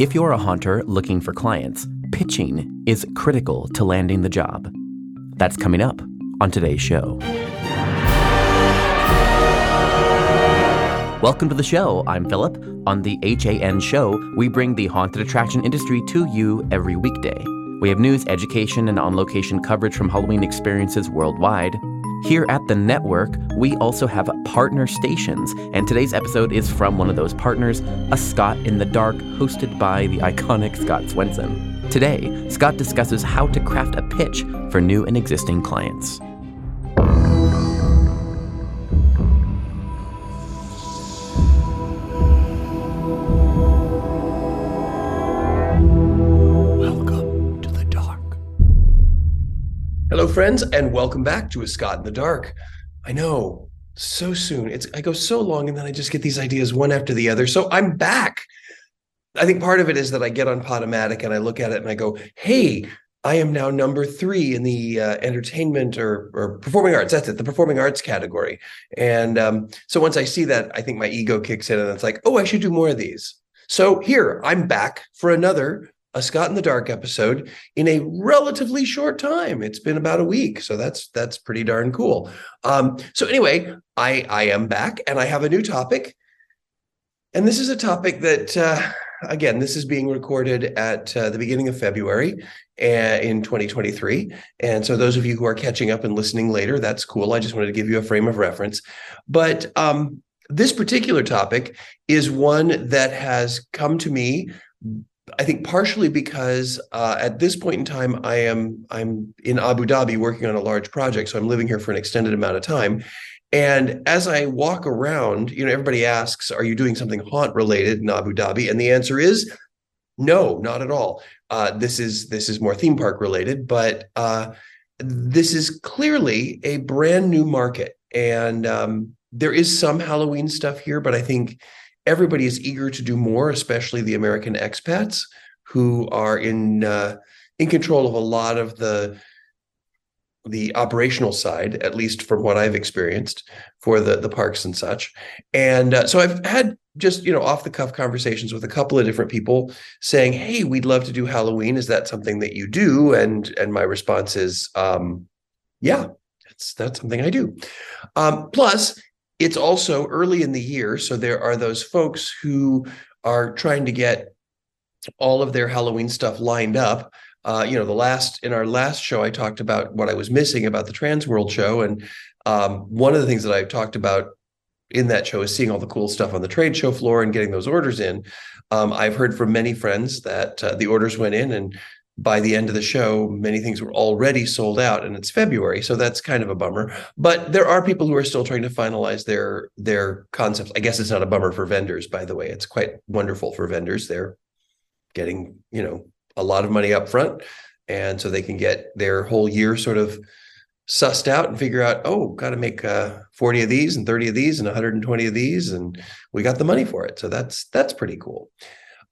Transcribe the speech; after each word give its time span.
If 0.00 0.14
you're 0.14 0.30
a 0.30 0.38
haunter 0.38 0.82
looking 0.86 1.20
for 1.20 1.34
clients, 1.34 1.86
pitching 2.10 2.84
is 2.86 3.06
critical 3.14 3.68
to 3.74 3.84
landing 3.84 4.22
the 4.22 4.30
job. 4.30 4.72
That's 5.36 5.58
coming 5.58 5.82
up 5.82 6.00
on 6.40 6.50
today's 6.50 6.80
show. 6.80 7.18
Welcome 11.20 11.50
to 11.50 11.54
the 11.54 11.62
show. 11.62 12.02
I'm 12.06 12.26
Philip. 12.30 12.56
On 12.86 13.02
the 13.02 13.18
HAN 13.22 13.80
show, 13.80 14.18
we 14.38 14.48
bring 14.48 14.74
the 14.74 14.86
haunted 14.86 15.20
attraction 15.20 15.66
industry 15.66 16.00
to 16.08 16.26
you 16.32 16.66
every 16.70 16.96
weekday. 16.96 17.44
We 17.82 17.90
have 17.90 17.98
news, 17.98 18.24
education, 18.26 18.88
and 18.88 18.98
on 18.98 19.14
location 19.14 19.62
coverage 19.62 19.94
from 19.94 20.08
Halloween 20.08 20.42
experiences 20.42 21.10
worldwide. 21.10 21.76
Here 22.22 22.44
at 22.48 22.66
the 22.68 22.74
network, 22.74 23.36
we 23.56 23.76
also 23.76 24.06
have 24.06 24.30
partner 24.44 24.86
stations, 24.86 25.52
and 25.72 25.88
today's 25.88 26.12
episode 26.12 26.52
is 26.52 26.70
from 26.70 26.98
one 26.98 27.08
of 27.08 27.16
those 27.16 27.32
partners, 27.34 27.80
A 28.12 28.16
Scott 28.16 28.58
in 28.58 28.78
the 28.78 28.84
Dark, 28.84 29.16
hosted 29.16 29.78
by 29.78 30.06
the 30.06 30.18
iconic 30.18 30.76
Scott 30.76 31.08
Swenson. 31.08 31.88
Today, 31.90 32.48
Scott 32.50 32.76
discusses 32.76 33.22
how 33.22 33.46
to 33.48 33.60
craft 33.60 33.96
a 33.96 34.02
pitch 34.02 34.42
for 34.70 34.80
new 34.80 35.04
and 35.06 35.16
existing 35.16 35.62
clients. 35.62 36.20
Friends, 50.30 50.62
and 50.62 50.92
welcome 50.92 51.24
back 51.24 51.50
to 51.50 51.62
A 51.62 51.66
Scott 51.66 51.98
in 51.98 52.04
the 52.04 52.10
Dark. 52.12 52.54
I 53.04 53.10
know, 53.10 53.68
so 53.94 54.32
soon. 54.32 54.70
It's 54.70 54.86
I 54.94 55.00
go 55.00 55.12
so 55.12 55.40
long, 55.40 55.68
and 55.68 55.76
then 55.76 55.86
I 55.86 55.90
just 55.90 56.12
get 56.12 56.22
these 56.22 56.38
ideas 56.38 56.72
one 56.72 56.92
after 56.92 57.12
the 57.12 57.28
other. 57.28 57.48
So 57.48 57.68
I'm 57.72 57.96
back. 57.96 58.42
I 59.34 59.44
think 59.44 59.60
part 59.60 59.80
of 59.80 59.88
it 59.88 59.96
is 59.96 60.12
that 60.12 60.22
I 60.22 60.28
get 60.28 60.46
on 60.46 60.62
Podomatic 60.62 61.24
and 61.24 61.34
I 61.34 61.38
look 61.38 61.58
at 61.58 61.72
it 61.72 61.82
and 61.82 61.90
I 61.90 61.96
go, 61.96 62.16
"Hey, 62.36 62.86
I 63.24 63.34
am 63.34 63.52
now 63.52 63.70
number 63.70 64.04
three 64.04 64.54
in 64.54 64.62
the 64.62 65.00
uh, 65.00 65.16
entertainment 65.16 65.98
or, 65.98 66.30
or 66.32 66.58
performing 66.58 66.94
arts. 66.94 67.10
That's 67.10 67.28
it, 67.28 67.36
the 67.36 67.42
performing 67.42 67.80
arts 67.80 68.00
category." 68.00 68.60
And 68.96 69.36
um, 69.36 69.68
so 69.88 70.00
once 70.00 70.16
I 70.16 70.24
see 70.24 70.44
that, 70.44 70.70
I 70.76 70.80
think 70.80 70.96
my 70.96 71.08
ego 71.08 71.40
kicks 71.40 71.70
in, 71.70 71.80
and 71.80 71.90
it's 71.90 72.04
like, 72.04 72.20
"Oh, 72.24 72.38
I 72.38 72.44
should 72.44 72.60
do 72.60 72.70
more 72.70 72.90
of 72.90 72.98
these." 72.98 73.34
So 73.68 73.98
here 73.98 74.40
I'm 74.44 74.68
back 74.68 75.06
for 75.14 75.30
another 75.30 75.90
a 76.14 76.22
Scott 76.22 76.48
in 76.48 76.56
the 76.56 76.62
Dark 76.62 76.90
episode 76.90 77.50
in 77.76 77.86
a 77.86 78.00
relatively 78.00 78.84
short 78.84 79.18
time. 79.18 79.62
It's 79.62 79.78
been 79.78 79.96
about 79.96 80.20
a 80.20 80.24
week, 80.24 80.60
so 80.60 80.76
that's 80.76 81.08
that's 81.08 81.38
pretty 81.38 81.64
darn 81.64 81.92
cool. 81.92 82.30
Um, 82.64 82.98
so 83.14 83.26
anyway, 83.26 83.74
I 83.96 84.26
I 84.28 84.44
am 84.44 84.66
back 84.66 85.00
and 85.06 85.18
I 85.18 85.26
have 85.26 85.44
a 85.44 85.48
new 85.48 85.62
topic, 85.62 86.16
and 87.32 87.46
this 87.46 87.58
is 87.58 87.68
a 87.68 87.76
topic 87.76 88.20
that 88.20 88.56
uh, 88.56 88.80
again 89.28 89.60
this 89.60 89.76
is 89.76 89.84
being 89.84 90.08
recorded 90.08 90.64
at 90.76 91.16
uh, 91.16 91.30
the 91.30 91.38
beginning 91.38 91.68
of 91.68 91.78
February 91.78 92.42
uh, 92.82 93.18
in 93.22 93.42
2023, 93.42 94.34
and 94.60 94.84
so 94.84 94.96
those 94.96 95.16
of 95.16 95.24
you 95.24 95.36
who 95.36 95.44
are 95.44 95.54
catching 95.54 95.90
up 95.92 96.02
and 96.02 96.14
listening 96.14 96.50
later, 96.50 96.80
that's 96.80 97.04
cool. 97.04 97.32
I 97.32 97.38
just 97.38 97.54
wanted 97.54 97.66
to 97.66 97.72
give 97.72 97.88
you 97.88 97.98
a 97.98 98.02
frame 98.02 98.28
of 98.28 98.36
reference, 98.36 98.82
but. 99.28 99.70
Um, 99.76 100.22
this 100.52 100.72
particular 100.72 101.22
topic 101.22 101.76
is 102.08 102.28
one 102.28 102.88
that 102.88 103.12
has 103.12 103.64
come 103.72 103.98
to 103.98 104.10
me 104.10 104.50
I 105.40 105.42
think 105.42 105.64
partially 105.64 106.10
because 106.10 106.78
uh, 106.92 107.16
at 107.18 107.38
this 107.38 107.56
point 107.56 107.78
in 107.78 107.84
time, 107.86 108.20
I 108.24 108.36
am 108.36 108.84
I'm 108.90 109.32
in 109.42 109.58
Abu 109.58 109.86
Dhabi 109.86 110.18
working 110.18 110.46
on 110.46 110.54
a 110.54 110.60
large 110.60 110.90
project, 110.90 111.30
so 111.30 111.38
I'm 111.38 111.48
living 111.48 111.66
here 111.66 111.78
for 111.78 111.92
an 111.92 111.96
extended 111.96 112.34
amount 112.34 112.58
of 112.58 112.62
time. 112.62 113.02
And 113.50 114.02
as 114.06 114.28
I 114.28 114.44
walk 114.44 114.86
around, 114.86 115.50
you 115.50 115.64
know, 115.64 115.72
everybody 115.72 116.04
asks, 116.04 116.50
"Are 116.50 116.62
you 116.62 116.74
doing 116.74 116.94
something 116.94 117.20
haunt 117.20 117.54
related 117.54 118.00
in 118.00 118.10
Abu 118.10 118.34
Dhabi?" 118.34 118.70
And 118.70 118.78
the 118.78 118.90
answer 118.90 119.18
is 119.18 119.50
no, 120.18 120.58
not 120.58 120.82
at 120.82 120.90
all. 120.90 121.22
Uh, 121.48 121.70
this 121.70 121.98
is 121.98 122.28
this 122.28 122.50
is 122.50 122.60
more 122.60 122.74
theme 122.74 122.98
park 122.98 123.18
related, 123.18 123.66
but 123.66 124.10
uh, 124.16 124.52
this 124.98 125.54
is 125.54 125.70
clearly 125.82 126.60
a 126.64 126.76
brand 126.78 127.30
new 127.30 127.46
market, 127.46 127.98
and 128.12 128.66
um, 128.66 129.16
there 129.32 129.54
is 129.54 129.78
some 129.78 130.00
Halloween 130.00 130.48
stuff 130.48 130.80
here, 130.80 131.00
but 131.00 131.14
I 131.14 131.22
think 131.22 131.62
everybody 132.06 132.46
is 132.46 132.60
eager 132.60 132.90
to 132.90 133.02
do 133.02 133.16
more, 133.16 133.50
especially 133.50 134.02
the 134.02 134.14
American 134.14 134.54
expats 134.54 135.22
who 135.64 136.08
are 136.08 136.38
in 136.38 136.84
uh, 136.84 137.16
in 137.58 137.68
control 137.68 138.06
of 138.06 138.14
a 138.14 138.18
lot 138.18 138.58
of 138.58 138.76
the 138.76 139.18
the 140.46 140.74
operational 140.74 141.32
side, 141.32 141.82
at 141.82 141.94
least 141.94 142.22
from 142.22 142.42
what 142.42 142.56
I've 142.56 142.74
experienced 142.74 143.48
for 143.80 144.00
the 144.00 144.16
the 144.16 144.28
parks 144.28 144.64
and 144.64 144.76
such. 144.76 145.12
And 145.52 145.94
uh, 145.94 146.06
so 146.06 146.18
I've 146.18 146.44
had 146.44 146.76
just 146.96 147.24
you 147.24 147.32
know 147.32 147.42
off 147.42 147.64
the 147.64 147.70
cuff 147.70 147.92
conversations 147.92 148.52
with 148.52 148.64
a 148.64 148.68
couple 148.68 148.98
of 148.98 149.06
different 149.06 149.30
people 149.30 149.72
saying, 150.00 150.32
"Hey, 150.32 150.64
we'd 150.64 150.84
love 150.84 151.04
to 151.04 151.12
do 151.12 151.26
Halloween. 151.26 151.76
Is 151.76 151.86
that 151.88 152.08
something 152.08 152.38
that 152.40 152.54
you 152.54 152.66
do?" 152.66 153.14
And 153.14 153.48
and 153.58 153.72
my 153.72 153.82
response 153.82 154.34
is, 154.34 154.70
um, 154.74 155.26
"Yeah, 155.80 156.08
that's 156.48 156.74
that's 156.74 157.00
something 157.00 157.20
I 157.20 157.30
do." 157.30 157.56
Um, 158.16 158.50
plus, 158.50 159.00
it's 159.40 159.56
also 159.56 160.06
early 160.06 160.42
in 160.42 160.52
the 160.52 160.60
year, 160.60 160.98
so 160.98 161.16
there 161.16 161.42
are 161.42 161.56
those 161.56 161.82
folks 161.82 162.32
who 162.42 162.86
are 163.24 163.52
trying 163.54 163.86
to 163.86 163.92
get 163.92 164.34
all 165.18 165.40
of 165.40 165.54
their 165.54 165.66
Halloween 165.66 166.10
stuff 166.10 166.40
lined 166.40 166.76
up. 166.76 167.12
Uh, 167.42 167.64
you 167.66 167.78
know, 167.78 167.86
the 167.86 167.92
last 167.92 168.44
in 168.44 168.52
our 168.52 168.66
last 168.66 169.02
show, 169.02 169.22
I 169.22 169.30
talked 169.30 169.58
about 169.58 169.94
what 169.94 170.10
I 170.10 170.14
was 170.14 170.30
missing 170.30 170.66
about 170.66 170.86
the 170.86 170.92
Transworld 170.92 171.50
show, 171.50 171.80
and 171.80 172.06
um, 172.44 172.80
one 172.90 173.14
of 173.14 173.22
the 173.22 173.26
things 173.26 173.42
that 173.44 173.54
I 173.54 173.64
talked 173.64 173.96
about 173.96 174.28
in 174.90 175.06
that 175.08 175.26
show 175.26 175.40
is 175.40 175.54
seeing 175.54 175.70
all 175.70 175.78
the 175.78 175.86
cool 175.86 176.08
stuff 176.08 176.34
on 176.34 176.42
the 176.42 176.48
trade 176.48 176.76
show 176.76 176.92
floor 176.92 177.22
and 177.22 177.32
getting 177.32 177.50
those 177.50 177.66
orders 177.66 177.98
in. 177.98 178.24
Um, 178.70 178.92
I've 178.92 179.16
heard 179.16 179.36
from 179.36 179.52
many 179.52 179.72
friends 179.72 180.20
that 180.22 180.62
uh, 180.62 180.74
the 180.74 180.86
orders 180.86 181.16
went 181.16 181.34
in, 181.34 181.50
and 181.52 181.78
by 182.20 182.38
the 182.38 182.54
end 182.54 182.68
of 182.68 182.74
the 182.74 182.82
show, 182.82 183.28
many 183.28 183.60
things 183.60 183.80
were 183.80 183.94
already 183.94 184.44
sold 184.44 184.78
out, 184.78 185.04
and 185.04 185.16
it's 185.16 185.30
February, 185.30 185.80
so 185.80 185.96
that's 185.96 186.20
kind 186.20 186.42
of 186.42 186.50
a 186.50 186.54
bummer. 186.54 186.94
But 187.16 187.52
there 187.52 187.66
are 187.66 187.82
people 187.82 188.06
who 188.06 188.14
are 188.14 188.24
still 188.24 188.44
trying 188.44 188.62
to 188.62 188.68
finalize 188.68 189.24
their 189.24 189.70
their 189.78 190.26
concepts. 190.30 190.70
I 190.76 190.80
guess 190.80 191.00
it's 191.00 191.10
not 191.10 191.22
a 191.22 191.26
bummer 191.26 191.50
for 191.50 191.64
vendors, 191.64 192.06
by 192.06 192.26
the 192.26 192.34
way. 192.34 192.48
It's 192.48 192.66
quite 192.66 192.96
wonderful 193.08 193.52
for 193.52 193.66
vendors. 193.66 194.06
They're 194.06 194.36
getting 195.14 195.56
you 195.72 195.82
know 195.82 196.06
a 196.36 196.44
lot 196.44 196.66
of 196.66 196.70
money 196.70 196.92
up 196.92 197.08
front, 197.08 197.42
and 197.88 198.20
so 198.20 198.28
they 198.28 198.42
can 198.42 198.58
get 198.58 198.96
their 198.96 199.24
whole 199.24 199.48
year 199.48 199.78
sort 199.78 199.96
of 199.96 200.18
sussed 200.90 201.26
out 201.26 201.48
and 201.48 201.58
figure 201.58 201.82
out, 201.82 202.02
oh, 202.04 202.28
got 202.28 202.50
to 202.50 202.56
make 202.56 202.84
uh, 202.84 203.20
40 203.32 203.62
of 203.62 203.68
these 203.70 203.96
and 203.96 204.04
30 204.04 204.28
of 204.28 204.34
these 204.34 204.58
and 204.58 204.66
120 204.66 205.26
of 205.26 205.34
these, 205.34 205.72
and 205.72 206.02
we 206.32 206.42
got 206.42 206.58
the 206.58 206.64
money 206.64 206.84
for 206.84 207.06
it. 207.06 207.18
So 207.18 207.28
that's 207.28 207.64
that's 207.66 207.94
pretty 207.94 208.18
cool. 208.18 208.50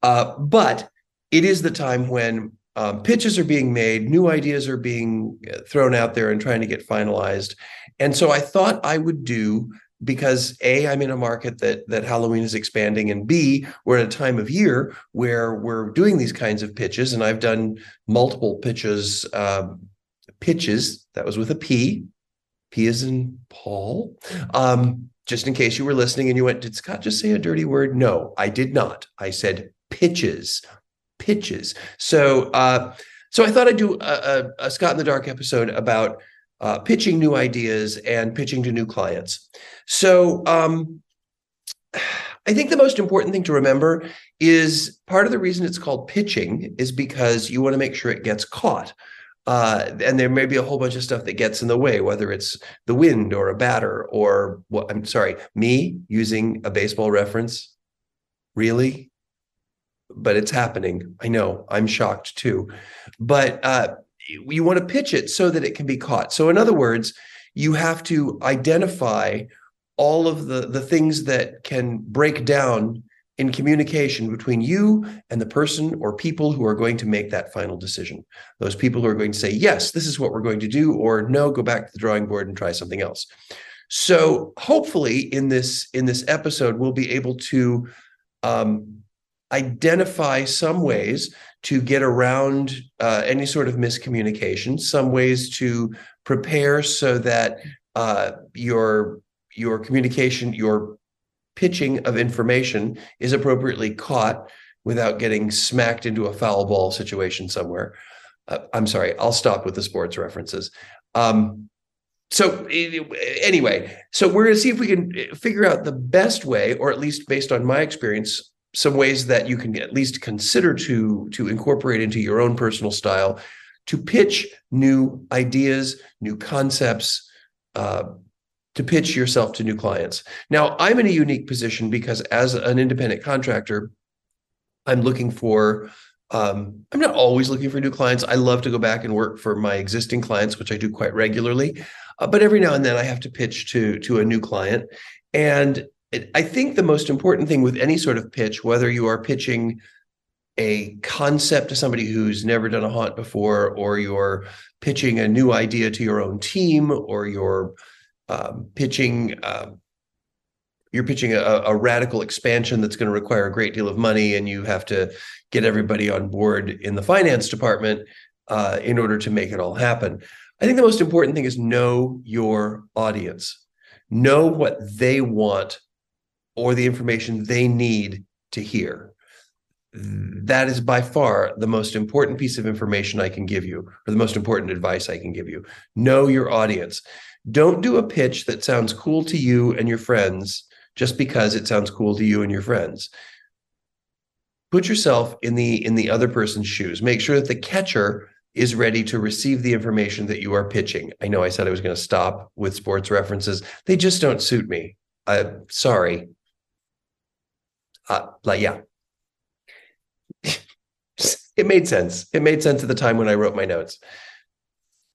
Uh, 0.03 0.37
but 0.39 0.91
it 1.31 1.45
is 1.45 1.63
the 1.63 1.71
time 1.71 2.09
when 2.09 2.53
um, 2.79 3.03
pitches 3.03 3.41
are 3.41 3.45
being 3.45 3.73
made, 3.73 4.09
new 4.09 4.29
ideas 4.29 4.69
are 4.69 4.77
being 4.77 5.37
uh, 5.53 5.59
thrown 5.69 5.97
out 5.97 6.15
there 6.15 6.31
and 6.31 6.41
trying 6.41 6.61
to 6.61 6.67
get 6.67 6.89
finalized. 6.89 7.57
And 7.99 8.17
so 8.17 8.31
I 8.31 8.39
thought 8.39 8.87
I 8.87 8.99
would 8.99 9.25
do 9.25 9.73
because 10.05 10.57
a 10.63 10.87
I'm 10.87 11.03
in 11.03 11.11
a 11.11 11.17
market 11.17 11.59
that 11.59 11.89
that 11.89 12.05
Halloween 12.05 12.45
is 12.45 12.55
expanding, 12.55 13.11
and 13.11 13.27
b 13.27 13.67
we're 13.85 13.99
at 13.99 14.07
a 14.07 14.17
time 14.17 14.39
of 14.39 14.49
year 14.49 14.95
where 15.11 15.57
we're 15.57 15.91
doing 15.91 16.19
these 16.19 16.33
kinds 16.33 16.63
of 16.63 16.77
pitches, 16.77 17.13
and 17.13 17.25
I've 17.25 17.41
done 17.41 17.79
multiple 18.07 18.59
pitches. 18.59 19.27
Uh, 19.33 19.75
pitches 20.39 21.05
that 21.15 21.25
was 21.25 21.37
with 21.37 21.51
a 21.51 21.57
P. 21.57 22.05
P 22.71 22.87
is 22.87 23.03
in 23.03 23.41
Paul. 23.49 24.17
Um, 24.55 25.11
just 25.27 25.49
in 25.49 25.55
case 25.55 25.79
you 25.79 25.85
were 25.85 25.95
listening 25.95 26.29
and 26.29 26.37
you 26.37 26.45
went, 26.45 26.61
did 26.61 26.77
Scott 26.77 27.03
just 27.03 27.19
say 27.19 27.33
a 27.33 27.39
dirty 27.41 27.65
word? 27.65 27.97
No, 27.97 28.35
I 28.39 28.49
did 28.49 28.73
not. 28.73 29.09
I 29.19 29.31
said 29.31 29.71
pitches 29.91 30.63
pitches. 31.19 31.75
So, 31.99 32.51
uh, 32.51 32.95
so 33.31 33.45
I 33.45 33.51
thought 33.51 33.69
I'd 33.69 33.77
do 33.77 33.99
a, 34.01 34.51
a, 34.59 34.71
Scott 34.71 34.93
in 34.93 34.97
the 34.97 35.05
Dark 35.05 35.29
episode 35.29 35.71
about 35.71 36.23
uh, 36.61 36.79
pitching 36.79 37.19
new 37.19 37.37
ideas 37.37 37.99
and 37.99 38.35
pitching 38.35 38.63
to 38.63 38.73
new 38.73 38.87
clients. 38.87 39.49
So, 39.87 40.43
um, 40.47 41.03
I 42.49 42.55
think 42.55 42.71
the 42.71 42.77
most 42.79 42.99
important 42.99 43.35
thing 43.35 43.43
to 43.45 43.53
remember 43.53 44.09
is 44.41 44.99
part 45.07 45.27
of 45.27 45.33
the 45.33 45.39
reason 45.39 45.67
it's 45.67 45.79
called 45.79 46.09
pitching 46.09 46.75
is 46.79 46.91
because 46.91 47.51
you 47.51 47.61
want 47.61 47.75
to 47.75 47.79
make 47.79 47.95
sure 47.95 48.11
it 48.11 48.25
gets 48.25 48.45
caught. 48.45 48.95
Uh, 49.47 49.97
and 50.05 50.19
there 50.19 50.29
may 50.29 50.47
be 50.47 50.57
a 50.57 50.63
whole 50.63 50.79
bunch 50.79 50.95
of 50.95 51.03
stuff 51.03 51.25
that 51.25 51.35
gets 51.35 51.63
in 51.63 51.69
the 51.69 51.79
way, 51.79 52.01
whether 52.01 52.31
it's 52.33 52.59
the 52.87 52.95
wind 52.95 53.33
or 53.33 53.49
a 53.49 53.57
batter 53.57 54.07
or 54.07 54.63
what 54.69 54.91
I'm 54.91 55.05
sorry, 55.05 55.37
me 55.55 56.01
using 56.09 56.63
a 56.65 56.71
baseball 56.71 57.11
reference. 57.11 57.75
Really? 58.55 59.11
But 60.11 60.37
it's 60.37 60.51
happening. 60.51 61.15
I 61.21 61.29
know 61.29 61.65
I'm 61.69 61.87
shocked 61.87 62.37
too. 62.37 62.69
But 63.19 63.65
uh, 63.65 63.97
you 64.29 64.65
want 64.65 64.79
to 64.79 64.85
pitch 64.85 65.15
it 65.15 65.31
so 65.31 65.51
that 65.51 65.65
it 65.65 65.75
can 65.75 65.87
be 65.87 65.97
caught. 65.97 66.33
So, 66.33 66.49
in 66.49 66.59
other 66.59 66.75
words, 66.75 67.15
you 67.55 67.73
have 67.73 68.03
to 68.05 68.39
identify 68.43 69.45
all 69.97 70.29
of 70.29 70.47
the, 70.47 70.61
the 70.61 70.81
things 70.81 71.25
that 71.25 71.65
can 71.65 71.99
break 71.99 72.45
down 72.45 73.03
in 73.37 73.53
communication 73.53 74.31
between 74.31 74.61
you 74.61 75.05
and 75.31 75.41
the 75.41 75.47
person 75.47 75.95
or 76.01 76.15
people 76.15 76.53
who 76.53 76.65
are 76.65 76.75
going 76.75 76.97
to 76.97 77.07
make 77.07 77.31
that 77.31 77.53
final 77.53 77.77
decision. 77.77 78.25
Those 78.59 78.75
people 78.75 79.01
who 79.01 79.09
are 79.09 79.15
going 79.15 79.33
to 79.33 79.39
say, 79.39 79.51
yes, 79.51 79.93
this 79.93 80.07
is 80.07 80.19
what 80.19 80.33
we're 80.33 80.43
going 80.43 80.61
to 80.61 80.69
do, 80.69 80.95
or 80.95 81.29
no, 81.29 81.51
go 81.51 81.63
back 81.63 81.87
to 81.87 81.93
the 81.93 82.01
drawing 82.01 82.27
board 82.27 82.49
and 82.49 82.57
try 82.57 82.73
something 82.73 83.01
else. 83.01 83.27
So 83.91 84.53
hopefully 84.59 85.21
in 85.21 85.49
this 85.49 85.89
in 85.95 86.05
this 86.05 86.25
episode, 86.29 86.79
we'll 86.79 86.93
be 86.93 87.11
able 87.13 87.37
to 87.37 87.89
um, 88.43 88.98
identify 89.53 90.45
some 90.45 90.83
ways 90.83 91.35
to 91.65 91.81
get 91.81 92.03
around 92.03 92.77
uh, 93.01 93.23
any 93.25 93.47
sort 93.47 93.69
of 93.69 93.77
miscommunication, 93.77 94.79
some 94.79 95.11
ways 95.11 95.57
to 95.59 95.93
prepare 96.25 96.83
so 96.83 97.19
that 97.19 97.59
uh, 97.95 98.33
your 98.55 99.21
your 99.55 99.79
communication, 99.79 100.53
your 100.53 100.97
pitching 101.57 101.99
of 102.07 102.17
information 102.17 102.97
is 103.19 103.33
appropriately 103.33 103.93
caught 103.93 104.49
without 104.85 105.19
getting 105.19 105.51
smacked 105.51 106.07
into 106.07 106.27
a 106.27 106.33
foul 106.33 106.65
ball 106.65 106.93
situation 106.93 107.49
somewhere. 107.49 107.95
Uh, 108.47 108.59
I'm 108.73 108.87
sorry, 108.87 109.19
I'll 109.19 109.33
stop 109.33 109.65
with 109.65 109.75
the 109.75 109.83
sports 109.83 110.17
references. 110.17 110.71
Um, 111.15 111.69
so 112.31 112.67
anyway, 112.71 113.97
so 114.13 114.29
we're 114.29 114.45
going 114.45 114.55
to 114.55 114.61
see 114.61 114.69
if 114.69 114.79
we 114.79 114.87
can 114.87 115.13
figure 115.35 115.67
out 115.67 115.85
the 115.85 115.93
best 115.93 116.45
way, 116.45 116.75
or 116.75 116.93
at 116.93 117.01
least 117.01 117.27
based 117.27 117.51
on 117.51 117.65
my 117.65 117.81
experience, 117.81 118.53
some 118.79 118.95
ways 118.95 119.27
that 119.27 119.49
you 119.49 119.57
can 119.57 119.77
at 119.77 119.93
least 119.93 120.21
consider 120.21 120.73
to 120.73 121.29
to 121.31 121.49
incorporate 121.49 122.01
into 122.01 122.21
your 122.21 122.41
own 122.41 122.55
personal 122.55 122.93
style 122.93 123.41
to 123.87 123.99
pitch 123.99 124.47
new 124.71 125.27
ideas, 125.33 126.01
new 126.21 126.37
concepts, 126.37 127.29
uh, 127.75 128.05
to 128.77 128.85
pitch 128.85 129.17
yourself 129.17 129.53
to 129.55 129.65
new 129.65 129.75
clients. 129.75 130.23
Now, 130.49 130.77
I'm 130.79 131.01
in 131.01 131.07
a 131.07 131.21
unique 131.25 131.49
position 131.49 131.91
because 131.91 132.21
as 132.21 132.55
an 132.55 132.79
independent 132.79 133.25
contractor, 133.25 133.91
I'm 134.87 135.03
looking 135.03 135.33
for 135.33 135.91
um, 136.31 136.87
I'm 136.93 137.01
not 137.01 137.17
always 137.17 137.51
looking 137.51 137.71
for 137.71 137.81
new 137.81 137.91
clients. 137.91 138.23
I 138.23 138.35
love 138.35 138.63
to 138.63 138.71
go 138.71 138.79
back 138.79 139.03
and 139.03 139.13
work 139.13 139.41
for 139.41 139.57
my 139.57 139.75
existing 139.75 140.21
clients, 140.21 140.57
which 140.57 140.71
I 140.71 140.77
do 140.77 140.89
quite 140.89 141.15
regularly. 141.15 141.85
Uh, 142.21 142.29
but 142.29 142.43
every 142.43 142.61
now 142.61 142.75
and 142.75 142.85
then 142.85 142.97
I 142.97 143.03
have 143.03 143.21
to 143.21 143.31
pitch 143.31 143.73
to 143.73 143.99
to 144.07 144.21
a 144.21 144.25
new 144.25 144.39
client. 144.39 144.85
And 145.35 145.89
I 146.35 146.43
think 146.43 146.75
the 146.75 146.83
most 146.83 147.11
important 147.11 147.49
thing 147.49 147.61
with 147.61 147.77
any 147.77 147.99
sort 147.99 148.17
of 148.17 148.33
pitch, 148.33 148.65
whether 148.65 148.91
you 148.91 149.07
are 149.07 149.23
pitching 149.23 149.81
a 150.57 150.97
concept 151.03 151.69
to 151.69 151.77
somebody 151.77 152.07
who's 152.07 152.45
never 152.45 152.69
done 152.69 152.83
a 152.83 152.89
haunt 152.89 153.15
before, 153.15 153.77
or 153.77 153.99
you're 153.99 154.47
pitching 154.81 155.19
a 155.19 155.29
new 155.29 155.53
idea 155.53 155.91
to 155.91 156.03
your 156.03 156.23
own 156.23 156.41
team, 156.41 156.91
or 156.91 157.27
you're 157.27 157.75
um, 158.29 158.69
pitching 158.75 159.39
uh, 159.43 159.71
you're 160.93 161.05
pitching 161.05 161.35
a, 161.35 161.39
a, 161.39 161.77
radical 161.77 162.23
expansion 162.23 162.81
that's 162.81 162.97
going 162.97 163.09
to 163.09 163.13
require 163.13 163.47
a 163.47 163.53
great 163.53 163.75
deal 163.75 163.89
of 163.89 163.99
money, 163.99 164.35
and 164.35 164.49
you 164.49 164.65
have 164.65 164.87
to 164.87 165.13
get 165.53 165.65
everybody 165.65 166.09
on 166.09 166.31
board 166.31 166.71
in 166.71 166.95
the 166.95 167.03
finance 167.03 167.51
department 167.51 168.09
uh, 168.49 168.81
in 168.83 168.99
order 168.99 169.19
to 169.19 169.31
make 169.31 169.53
it 169.53 169.61
all 169.61 169.75
happen. 169.75 170.23
I 170.61 170.65
think 170.65 170.77
the 170.77 170.83
most 170.83 171.03
important 171.03 171.37
thing 171.37 171.45
is 171.45 171.59
know 171.59 172.21
your 172.25 172.85
audience, 172.97 173.67
know 174.09 174.47
what 174.47 174.79
they 174.97 175.21
want 175.21 175.81
or 176.59 176.75
the 176.75 176.87
information 176.87 177.45
they 177.45 177.69
need 177.69 178.25
to 178.53 178.61
hear. 178.61 179.13
That 179.93 180.69
is 180.69 180.81
by 180.81 181.01
far 181.01 181.55
the 181.57 181.67
most 181.67 181.95
important 181.95 182.39
piece 182.39 182.59
of 182.59 182.67
information 182.67 183.21
I 183.21 183.29
can 183.29 183.47
give 183.47 183.65
you, 183.65 183.81
or 183.81 184.11
the 184.11 184.17
most 184.17 184.37
important 184.37 184.71
advice 184.71 185.09
I 185.09 185.19
can 185.19 185.33
give 185.33 185.49
you. 185.49 185.65
Know 185.97 186.27
your 186.27 186.51
audience. 186.51 187.01
Don't 187.51 187.81
do 187.81 187.97
a 187.97 188.03
pitch 188.03 188.45
that 188.47 188.65
sounds 188.65 188.93
cool 188.93 189.25
to 189.25 189.37
you 189.37 189.73
and 189.73 189.89
your 189.89 189.99
friends 189.99 190.65
just 190.95 191.17
because 191.17 191.55
it 191.55 191.69
sounds 191.69 191.91
cool 191.91 192.17
to 192.17 192.25
you 192.25 192.43
and 192.43 192.53
your 192.53 192.61
friends. 192.61 193.09
Put 194.71 194.89
yourself 194.89 195.37
in 195.43 195.55
the 195.55 195.83
in 195.87 195.95
the 195.95 196.11
other 196.11 196.29
person's 196.29 196.67
shoes. 196.67 197.01
Make 197.01 197.21
sure 197.21 197.37
that 197.37 197.49
the 197.49 197.55
catcher 197.55 198.29
is 198.55 198.75
ready 198.75 199.05
to 199.05 199.19
receive 199.19 199.63
the 199.63 199.73
information 199.73 200.27
that 200.27 200.43
you 200.43 200.53
are 200.53 200.69
pitching. 200.69 201.13
I 201.23 201.29
know 201.29 201.43
I 201.43 201.49
said 201.49 201.67
I 201.67 201.71
was 201.71 201.81
going 201.81 201.95
to 201.95 202.01
stop 202.01 202.51
with 202.57 202.75
sports 202.75 203.11
references. 203.11 203.63
They 203.87 203.97
just 203.97 204.21
don't 204.21 204.43
suit 204.43 204.69
me. 204.69 204.97
Uh, 205.27 205.45
sorry. 205.71 206.29
Uh, 208.09 208.29
like 208.45 208.61
yeah. 208.61 208.81
it 211.57 211.67
made 211.67 211.89
sense. 211.89 212.27
It 212.33 212.43
made 212.43 212.63
sense 212.63 212.83
at 212.83 212.89
the 212.89 212.95
time 212.95 213.17
when 213.17 213.29
I 213.29 213.35
wrote 213.35 213.57
my 213.57 213.65
notes. 213.65 213.99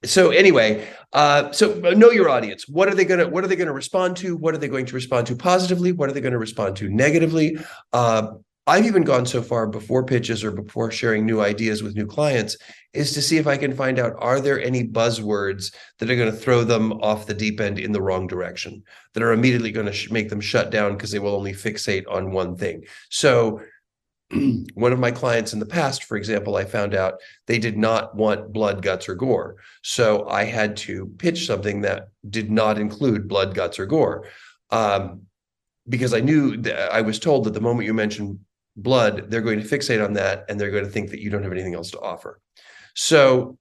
So 0.03 0.31
anyway 0.31 0.85
uh, 1.13 1.51
so 1.51 1.75
know 1.75 2.09
your 2.09 2.27
audience. 2.27 2.67
What 2.67 2.89
are 2.89 2.95
they 2.95 3.05
going 3.05 3.19
to 3.19 3.27
what 3.27 3.43
are 3.43 3.47
they 3.47 3.55
going 3.55 3.67
to 3.67 3.73
respond 3.73 4.17
to? 4.17 4.35
What 4.35 4.55
are 4.55 4.57
they 4.57 4.67
going 4.67 4.87
to 4.87 4.95
respond 4.95 5.27
to 5.27 5.35
positively? 5.35 5.91
What 5.91 6.09
are 6.09 6.11
they 6.11 6.21
going 6.21 6.33
to 6.33 6.39
respond 6.39 6.75
to 6.77 6.89
negatively? 6.89 7.57
Uh, 7.93 8.33
i've 8.67 8.85
even 8.85 9.03
gone 9.03 9.25
so 9.25 9.41
far 9.41 9.67
before 9.67 10.05
pitches 10.05 10.43
or 10.43 10.51
before 10.51 10.91
sharing 10.91 11.25
new 11.25 11.41
ideas 11.41 11.83
with 11.83 11.95
new 11.95 12.05
clients 12.05 12.57
is 12.93 13.11
to 13.11 13.21
see 13.21 13.37
if 13.37 13.47
i 13.47 13.57
can 13.57 13.75
find 13.75 13.99
out 13.99 14.15
are 14.19 14.39
there 14.39 14.61
any 14.61 14.87
buzzwords 14.87 15.73
that 15.99 16.09
are 16.09 16.15
going 16.15 16.31
to 16.31 16.37
throw 16.37 16.63
them 16.63 16.93
off 16.93 17.25
the 17.25 17.33
deep 17.33 17.59
end 17.59 17.79
in 17.79 17.91
the 17.91 18.01
wrong 18.01 18.27
direction 18.27 18.83
that 19.13 19.23
are 19.23 19.33
immediately 19.33 19.71
going 19.71 19.85
to 19.85 19.93
sh- 19.93 20.11
make 20.11 20.29
them 20.29 20.41
shut 20.41 20.71
down 20.71 20.93
because 20.93 21.11
they 21.11 21.19
will 21.19 21.35
only 21.35 21.53
fixate 21.53 22.05
on 22.09 22.31
one 22.31 22.55
thing 22.55 22.83
so 23.09 23.59
one 24.73 24.93
of 24.93 24.99
my 24.99 25.11
clients 25.11 25.53
in 25.53 25.59
the 25.59 25.65
past, 25.65 26.05
for 26.05 26.17
example, 26.17 26.55
I 26.55 26.65
found 26.65 26.95
out 26.95 27.15
they 27.47 27.59
did 27.59 27.77
not 27.77 28.15
want 28.15 28.53
blood, 28.53 28.81
guts, 28.81 29.07
or 29.07 29.15
gore. 29.15 29.57
So 29.83 30.27
I 30.27 30.45
had 30.45 30.75
to 30.77 31.07
pitch 31.17 31.45
something 31.45 31.81
that 31.81 32.09
did 32.29 32.49
not 32.49 32.77
include 32.77 33.27
blood, 33.27 33.53
guts, 33.53 33.79
or 33.79 33.85
gore. 33.85 34.25
Um, 34.69 35.23
because 35.87 36.13
I 36.13 36.21
knew 36.21 36.57
that 36.57 36.93
I 36.93 37.01
was 37.01 37.19
told 37.19 37.43
that 37.43 37.53
the 37.53 37.61
moment 37.61 37.85
you 37.85 37.93
mention 37.93 38.39
blood, 38.75 39.29
they're 39.29 39.41
going 39.41 39.61
to 39.61 39.67
fixate 39.67 40.03
on 40.03 40.13
that 40.13 40.45
and 40.49 40.59
they're 40.59 40.71
going 40.71 40.85
to 40.85 40.89
think 40.89 41.11
that 41.11 41.19
you 41.19 41.29
don't 41.29 41.43
have 41.43 41.51
anything 41.51 41.75
else 41.75 41.91
to 41.91 41.99
offer. 41.99 42.39
So 42.95 43.57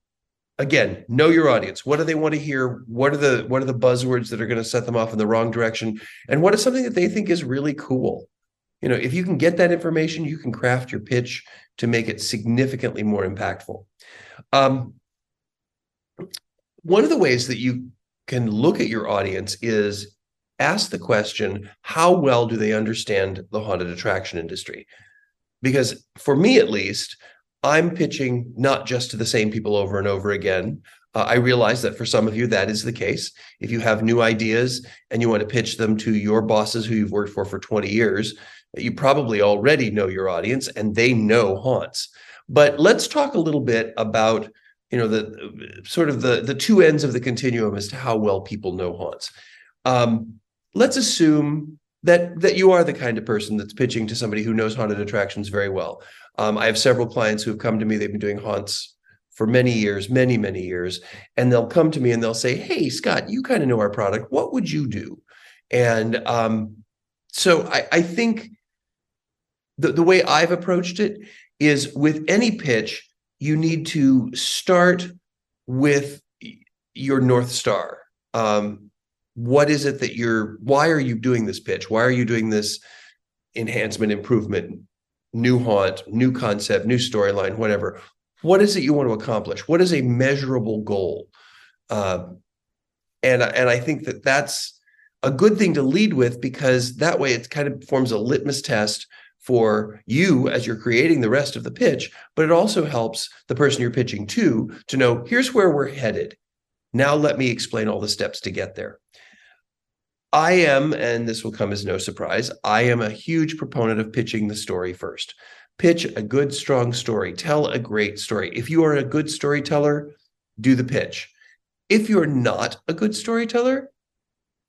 again, 0.59 1.05
know 1.09 1.29
your 1.29 1.49
audience. 1.49 1.85
What 1.85 1.99
do 1.99 2.05
they 2.05 2.15
want 2.15 2.35
to 2.35 2.41
hear? 2.41 2.85
What 2.87 3.13
are 3.13 3.19
the 3.19 3.45
what 3.49 3.63
are 3.63 3.67
the 3.67 3.75
buzzwords 3.75 4.31
that 4.31 4.41
are 4.41 4.47
going 4.47 4.63
to 4.63 4.65
set 4.65 4.87
them 4.87 4.97
off 4.97 5.13
in 5.13 5.19
the 5.19 5.27
wrong 5.27 5.51
direction? 5.51 6.01
And 6.29 6.43
what 6.43 6.55
is 6.55 6.63
something 6.63 6.85
that 6.85 6.95
they 6.95 7.09
think 7.09 7.31
is 7.31 7.45
really 7.45 7.75
cool? 7.75 8.29
you 8.83 8.89
know 8.89 8.97
if 8.97 9.15
you 9.15 9.25
can 9.25 9.39
get 9.39 9.57
that 9.57 9.73
information 9.73 10.25
you 10.25 10.37
can 10.37 10.53
craft 10.53 10.93
your 10.93 11.01
pitch 11.01 11.45
to 11.79 11.87
make 11.87 12.09
it 12.09 12.21
significantly 12.21 13.03
more 13.03 13.25
impactful 13.25 13.85
um, 14.53 14.95
one 16.83 17.05
of 17.05 17.11
the 17.11 17.19
ways 17.19 17.49
that 17.49 17.59
you 17.59 17.89
can 18.27 18.51
look 18.51 18.81
at 18.81 18.89
your 18.89 19.09
audience 19.09 19.57
is 19.63 20.17
ask 20.63 20.91
the 20.91 20.99
question 20.99 21.69
how 21.83 22.13
well 22.13 22.47
do 22.47 22.57
they 22.57 22.73
understand 22.73 23.43
the 23.51 23.61
haunted 23.61 23.89
attraction 23.89 24.39
industry 24.39 24.87
because 25.61 26.07
for 26.17 26.35
me 26.35 26.59
at 26.59 26.71
least 26.71 27.17
i'm 27.63 27.91
pitching 27.91 28.53
not 28.57 28.87
just 28.87 29.11
to 29.11 29.17
the 29.17 29.27
same 29.27 29.51
people 29.51 29.77
over 29.77 29.99
and 29.99 30.09
over 30.09 30.31
again 30.31 30.81
uh, 31.15 31.27
I 31.29 31.35
realize 31.35 31.83
that 31.83 31.97
for 31.97 32.07
some 32.07 32.27
of 32.27 32.37
you, 32.37 32.47
that 32.47 32.71
is 32.71 32.83
the 32.83 32.93
case. 32.93 33.33
If 33.61 33.71
you 33.71 33.81
have 33.81 34.03
new 34.03 34.23
ideas 34.23 34.87
and 35.11 35.21
you 35.21 35.29
want 35.29 35.41
to 35.41 35.47
pitch 35.47 35.77
them 35.77 35.97
to 35.99 36.15
your 36.15 36.41
bosses 36.43 36.87
who 36.87 36.95
you've 36.95 37.13
worked 37.13 37.33
for 37.33 37.45
for 37.45 37.59
20 37.59 37.89
years, 37.89 38.35
you 38.77 38.93
probably 38.93 39.43
already 39.43 39.91
know 39.91 40.09
your 40.09 40.29
audience 40.29 40.69
and 40.69 40.95
they 40.95 41.13
know 41.13 41.57
haunts. 41.57 42.09
But 42.49 42.81
let's 42.81 43.07
talk 43.07 43.35
a 43.35 43.41
little 43.41 43.61
bit 43.61 43.93
about 43.97 44.49
you 44.91 44.99
know 44.99 45.09
the 45.09 45.83
sort 45.85 46.11
of 46.11 46.21
the 46.21 46.43
the 46.43 46.55
two 46.55 46.83
ends 46.83 47.03
of 47.03 47.15
the 47.15 47.21
continuum 47.21 47.77
as 47.77 47.89
to 47.89 47.97
how 47.97 48.17
well 48.17 48.43
people 48.43 48.75
know 48.75 48.95
haunts. 48.95 49.33
Um, 49.87 50.35
let's 50.75 50.97
assume 50.97 51.79
that 52.03 52.41
that 52.41 52.57
you 52.57 52.73
are 52.73 52.85
the 52.85 52.93
kind 52.93 53.19
of 53.19 53.27
person 53.27 53.57
that's 53.57 53.73
pitching 53.73 54.07
to 54.07 54.17
somebody 54.17 54.43
who 54.43 54.55
knows 54.55 54.75
haunted 54.75 55.01
attractions 55.01 55.49
very 55.49 55.69
well. 55.69 56.03
Um, 56.39 56.59
I 56.59 56.67
have 56.67 56.79
several 56.79 57.07
clients 57.07 57.43
who 57.43 57.51
have 57.51 57.61
come 57.61 57.79
to 57.79 57.85
me. 57.85 57.97
They've 57.97 58.11
been 58.11 58.19
doing 58.19 58.39
haunts 58.39 58.97
for 59.31 59.47
many 59.47 59.73
years, 59.73 60.11
many 60.11 60.37
many 60.37 60.63
years, 60.63 61.01
and 61.37 61.51
they'll 61.51 61.67
come 61.67 61.91
to 61.93 62.01
me 62.01 62.13
and 62.13 62.23
they'll 62.23 62.35
say, 62.35 62.57
"Hey, 62.57 62.89
Scott, 62.89 63.31
you 63.31 63.43
kind 63.43 63.63
of 63.63 63.69
know 63.69 63.81
our 63.81 63.91
product. 63.91 64.33
What 64.33 64.53
would 64.53 64.71
you 64.71 64.89
do?" 64.89 65.21
And 65.71 66.17
um, 66.27 66.77
so 67.33 67.67
I, 67.67 67.87
I 67.91 68.03
think 68.03 68.51
the, 69.79 69.93
the 69.93 70.03
way 70.03 70.23
I've 70.23 70.53
approached 70.53 71.01
it 71.01 71.21
is 71.59 71.95
with 71.95 72.25
any 72.29 72.59
pitch, 72.59 73.09
you 73.39 73.57
need 73.57 73.87
to 73.87 74.35
start 74.35 75.09
with 75.67 76.21
your 76.95 77.21
North 77.21 77.51
Star. 77.51 77.99
Um, 78.35 78.91
what 79.35 79.71
is 79.71 79.85
it 79.85 80.01
that 80.01 80.17
you're, 80.17 80.57
why 80.61 80.89
are 80.89 81.01
you 81.01 81.15
doing 81.15 81.47
this 81.47 81.61
pitch? 81.61 81.91
Why 81.91 82.03
are 82.03 82.11
you 82.11 82.25
doing 82.25 82.51
this 82.51 82.81
enhancement, 83.55 84.13
improvement, 84.13 84.83
new 85.33 85.59
haunt, 85.59 86.03
new 86.07 86.33
concept, 86.33 86.87
new 86.87 86.99
storyline, 86.99 87.57
whatever? 87.57 88.01
What 88.43 88.61
is 88.61 88.77
it 88.77 88.83
you 88.83 88.93
want 88.93 89.09
to 89.09 89.15
accomplish? 89.15 89.67
What 89.67 89.81
is 89.81 89.95
a 89.95 90.03
measurable 90.03 90.83
goal? 90.83 91.29
Um, 91.91 92.39
and, 93.23 93.43
and 93.43 93.69
I 93.69 93.79
think 93.79 94.05
that 94.05 94.25
that's 94.25 94.79
a 95.23 95.31
good 95.31 95.57
thing 95.57 95.75
to 95.75 95.83
lead 95.83 96.15
with 96.15 96.41
because 96.41 96.97
that 96.97 97.19
way 97.19 97.33
it 97.33 97.51
kind 97.51 97.69
of 97.69 97.85
forms 97.85 98.11
a 98.11 98.19
litmus 98.19 98.61
test 98.61 99.07
for 99.39 100.01
you 100.07 100.49
as 100.49 100.67
you're 100.67 100.77
creating 100.77 101.21
the 101.21 101.31
rest 101.31 101.57
of 101.57 101.65
the 101.65 101.71
pitch, 101.71 102.13
but 102.37 102.45
it 102.45 102.53
also 102.53 102.85
helps 102.85 103.29
the 103.49 103.55
person 103.55 103.83
you're 103.83 103.91
pitching 103.91 104.27
to 104.27 104.73
to 104.87 104.97
know 104.97 105.25
here's 105.27 105.53
where 105.53 105.71
we're 105.71 105.89
headed. 105.89 106.37
Now 106.93 107.15
let 107.15 107.39
me 107.39 107.49
explain 107.49 107.89
all 107.89 108.01
the 108.01 108.09
steps 108.09 108.41
to 108.43 108.51
get 108.51 108.75
there. 108.77 108.99
I 110.33 110.53
am, 110.53 110.93
and 110.95 111.29
this 111.29 111.45
will 111.45 111.53
come 111.53 111.73
as 111.73 111.85
no 111.85 111.99
surprise, 111.99 112.51
I 112.65 112.83
am 112.83 113.03
a 113.03 113.11
huge 113.11 113.59
proponent 113.59 114.01
of 114.01 114.13
pitching 114.13 114.49
the 114.49 114.57
story 114.57 114.93
first. 114.93 115.35
Pitch 115.79 116.05
a 116.05 116.23
good, 116.23 116.55
strong 116.55 116.93
story. 116.93 117.33
Tell 117.33 117.67
a 117.67 117.79
great 117.79 118.19
story. 118.19 118.51
If 118.55 118.71
you 118.71 118.85
are 118.85 118.97
a 118.97 119.05
good 119.05 119.31
storyteller, 119.31 120.15
do 120.61 120.75
the 120.75 120.85
pitch. 120.85 121.31
If 121.89 122.09
you're 122.09 122.27
not 122.27 122.79
a 122.89 122.95
good 122.95 123.15
storyteller, 123.15 123.91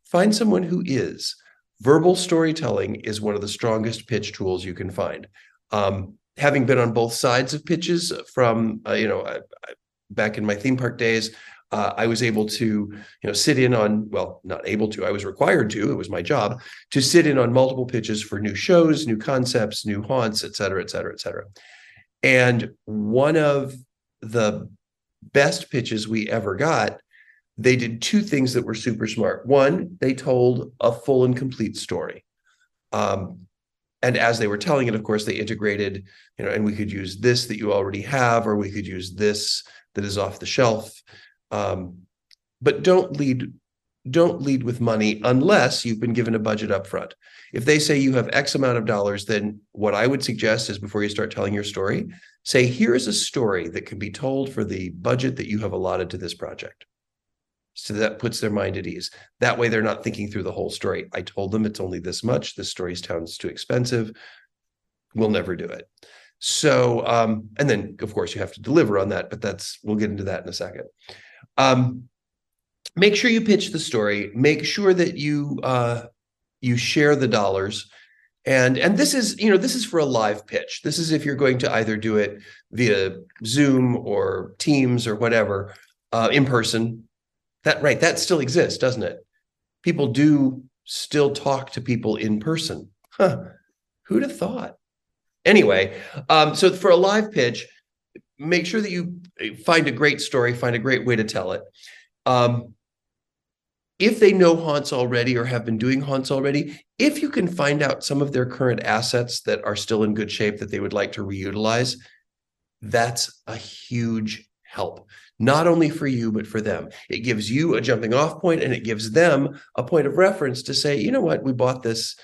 find 0.05 0.35
someone 0.35 0.63
who 0.63 0.83
is 0.85 1.35
verbal 1.81 2.15
storytelling 2.15 2.95
is 2.95 3.21
one 3.21 3.35
of 3.35 3.41
the 3.41 3.47
strongest 3.47 4.07
pitch 4.07 4.33
tools 4.33 4.65
you 4.65 4.73
can 4.73 4.89
find. 4.89 5.27
Um, 5.71 6.17
having 6.37 6.65
been 6.65 6.79
on 6.79 6.93
both 6.93 7.13
sides 7.13 7.53
of 7.53 7.65
pitches 7.65 8.11
from 8.33 8.81
uh, 8.87 8.93
you 8.93 9.07
know 9.07 9.21
I, 9.21 9.35
I, 9.37 9.73
back 10.09 10.37
in 10.37 10.45
my 10.45 10.55
theme 10.55 10.77
park 10.77 10.97
days 10.97 11.35
uh, 11.73 11.93
i 11.97 12.05
was 12.07 12.21
able 12.21 12.45
to 12.45 12.65
you 12.65 13.27
know 13.27 13.33
sit 13.33 13.57
in 13.57 13.73
on 13.73 14.09
well 14.09 14.41
not 14.43 14.61
able 14.67 14.87
to 14.87 15.05
i 15.05 15.11
was 15.11 15.25
required 15.25 15.69
to 15.69 15.91
it 15.91 15.95
was 15.95 16.09
my 16.09 16.21
job 16.21 16.61
to 16.91 17.01
sit 17.01 17.25
in 17.25 17.37
on 17.37 17.51
multiple 17.51 17.85
pitches 17.85 18.21
for 18.21 18.39
new 18.39 18.55
shows 18.55 19.07
new 19.07 19.17
concepts 19.17 19.85
new 19.85 20.01
haunts 20.01 20.43
et 20.43 20.55
cetera 20.55 20.81
et 20.81 20.89
cetera 20.89 21.11
et 21.11 21.19
cetera. 21.19 21.45
And 22.23 22.71
one 22.85 23.35
of 23.35 23.75
the 24.21 24.69
best 25.21 25.69
pitches 25.69 26.07
we 26.07 26.29
ever 26.29 26.55
got 26.55 26.99
they 27.57 27.75
did 27.75 28.01
two 28.01 28.21
things 28.21 28.53
that 28.53 28.65
were 28.65 28.73
super 28.73 29.07
smart. 29.07 29.45
One 29.45 29.97
they 29.99 30.13
told 30.13 30.73
a 30.79 30.91
full 30.91 31.23
and 31.23 31.37
complete 31.37 31.77
story. 31.77 32.25
Um, 32.91 33.41
and 34.01 34.17
as 34.17 34.39
they 34.39 34.47
were 34.47 34.57
telling 34.57 34.87
it 34.87 34.95
of 34.95 35.03
course 35.03 35.25
they 35.25 35.35
integrated 35.35 36.03
you 36.37 36.45
know 36.45 36.51
and 36.51 36.65
we 36.65 36.75
could 36.75 36.91
use 36.91 37.19
this 37.19 37.47
that 37.47 37.57
you 37.57 37.73
already 37.73 38.01
have 38.01 38.47
or 38.47 38.55
we 38.55 38.71
could 38.71 38.87
use 38.87 39.13
this 39.13 39.63
that 39.95 40.03
is 40.03 40.17
off 40.17 40.39
the 40.39 40.45
shelf 40.45 41.01
um, 41.53 41.97
but 42.61 42.83
don't 42.83 43.17
lead 43.17 43.53
don't 44.09 44.41
lead 44.41 44.63
with 44.63 44.81
money 44.81 45.21
unless 45.23 45.85
you've 45.85 46.01
been 46.01 46.11
given 46.11 46.35
a 46.35 46.39
budget 46.39 46.71
up 46.71 46.85
front 46.85 47.15
if 47.53 47.63
they 47.63 47.79
say 47.79 47.97
you 47.97 48.13
have 48.13 48.29
x 48.33 48.53
amount 48.53 48.77
of 48.77 48.85
dollars 48.85 49.25
then 49.25 49.59
what 49.71 49.93
i 49.95 50.05
would 50.05 50.21
suggest 50.21 50.69
is 50.69 50.77
before 50.77 51.03
you 51.03 51.09
start 51.09 51.31
telling 51.31 51.53
your 51.53 51.63
story 51.63 52.07
say 52.43 52.65
here's 52.65 53.07
a 53.07 53.13
story 53.13 53.69
that 53.69 53.85
can 53.85 53.97
be 53.97 54.11
told 54.11 54.51
for 54.51 54.65
the 54.65 54.89
budget 54.89 55.37
that 55.37 55.47
you 55.47 55.59
have 55.59 55.71
allotted 55.71 56.09
to 56.09 56.17
this 56.17 56.33
project 56.33 56.85
so 57.73 57.93
that 57.93 58.19
puts 58.19 58.39
their 58.39 58.51
mind 58.51 58.77
at 58.77 58.87
ease. 58.87 59.11
That 59.39 59.57
way, 59.57 59.67
they're 59.67 59.81
not 59.81 60.03
thinking 60.03 60.29
through 60.29 60.43
the 60.43 60.51
whole 60.51 60.69
story. 60.69 61.09
I 61.13 61.21
told 61.21 61.51
them 61.51 61.65
it's 61.65 61.79
only 61.79 61.99
this 61.99 62.23
much. 62.23 62.55
This 62.55 62.69
story 62.69 62.95
sounds 62.95 63.37
too 63.37 63.47
expensive. 63.47 64.11
We'll 65.15 65.29
never 65.29 65.55
do 65.55 65.65
it. 65.65 65.89
So, 66.39 67.05
um, 67.07 67.49
and 67.57 67.69
then 67.69 67.95
of 68.01 68.13
course 68.13 68.35
you 68.35 68.41
have 68.41 68.53
to 68.53 68.61
deliver 68.61 68.99
on 68.99 69.09
that, 69.09 69.29
but 69.29 69.41
that's 69.41 69.79
we'll 69.83 69.95
get 69.95 70.11
into 70.11 70.25
that 70.25 70.43
in 70.43 70.49
a 70.49 70.53
second. 70.53 70.83
Um, 71.57 72.09
make 72.95 73.15
sure 73.15 73.29
you 73.29 73.41
pitch 73.41 73.71
the 73.71 73.79
story. 73.79 74.31
Make 74.33 74.65
sure 74.65 74.93
that 74.93 75.17
you 75.17 75.59
uh, 75.63 76.03
you 76.61 76.77
share 76.77 77.15
the 77.15 77.27
dollars. 77.27 77.89
And 78.45 78.77
and 78.77 78.97
this 78.97 79.13
is 79.13 79.39
you 79.39 79.49
know 79.49 79.57
this 79.57 79.75
is 79.75 79.85
for 79.85 79.99
a 79.99 80.05
live 80.05 80.45
pitch. 80.45 80.81
This 80.83 80.99
is 80.99 81.11
if 81.11 81.25
you're 81.25 81.35
going 81.35 81.59
to 81.59 81.73
either 81.73 81.95
do 81.95 82.17
it 82.17 82.41
via 82.71 83.17
Zoom 83.45 83.95
or 83.95 84.53
Teams 84.57 85.07
or 85.07 85.15
whatever 85.15 85.73
uh, 86.11 86.29
in 86.31 86.45
person 86.45 87.07
that 87.63 87.81
right, 87.81 87.99
that 88.01 88.19
still 88.19 88.39
exists, 88.39 88.77
doesn't 88.77 89.03
it? 89.03 89.25
People 89.81 90.07
do 90.07 90.63
still 90.85 91.31
talk 91.31 91.71
to 91.71 91.81
people 91.81 92.17
in 92.17 92.39
person. 92.39 92.89
Huh. 93.11 93.43
Who'd 94.03 94.23
have 94.23 94.37
thought? 94.37 94.75
Anyway, 95.45 95.99
um, 96.29 96.55
so 96.55 96.71
for 96.71 96.91
a 96.91 96.95
live 96.95 97.31
pitch, 97.31 97.65
make 98.43 98.65
sure 98.65 98.81
that 98.81 98.91
you 98.91 99.21
find 99.65 99.87
a 99.87 99.91
great 99.91 100.21
story, 100.21 100.53
find 100.53 100.75
a 100.75 100.79
great 100.79 101.05
way 101.05 101.15
to 101.15 101.23
tell 101.23 101.51
it. 101.53 101.63
Um, 102.25 102.73
if 103.99 104.19
they 104.19 104.33
know 104.33 104.55
haunts 104.55 104.91
already 104.91 105.37
or 105.37 105.45
have 105.45 105.65
been 105.65 105.77
doing 105.77 106.01
haunts 106.01 106.31
already, 106.31 106.79
if 106.99 107.21
you 107.21 107.29
can 107.29 107.47
find 107.47 107.81
out 107.81 108.03
some 108.03 108.21
of 108.21 108.31
their 108.31 108.45
current 108.45 108.83
assets 108.83 109.41
that 109.41 109.63
are 109.63 109.75
still 109.75 110.03
in 110.03 110.13
good 110.13 110.31
shape 110.31 110.57
that 110.59 110.71
they 110.71 110.79
would 110.79 110.93
like 110.93 111.13
to 111.13 111.25
reutilize, 111.25 111.95
that's 112.81 113.41
a 113.47 113.55
huge 113.55 114.49
help 114.63 115.07
not 115.39 115.67
only 115.67 115.89
for 115.89 116.07
you, 116.07 116.31
but 116.31 116.47
for 116.47 116.61
them. 116.61 116.89
It 117.09 117.19
gives 117.19 117.49
you 117.49 117.75
a 117.75 117.81
jumping 117.81 118.13
off 118.13 118.39
point 118.39 118.63
and 118.63 118.73
it 118.73 118.83
gives 118.83 119.11
them 119.11 119.59
a 119.75 119.83
point 119.83 120.07
of 120.07 120.17
reference 120.17 120.63
to 120.63 120.73
say, 120.73 120.97
you 120.97 121.11
know 121.11 121.21
what, 121.21 121.43
we 121.43 121.53
bought 121.53 121.83
this 121.83 122.15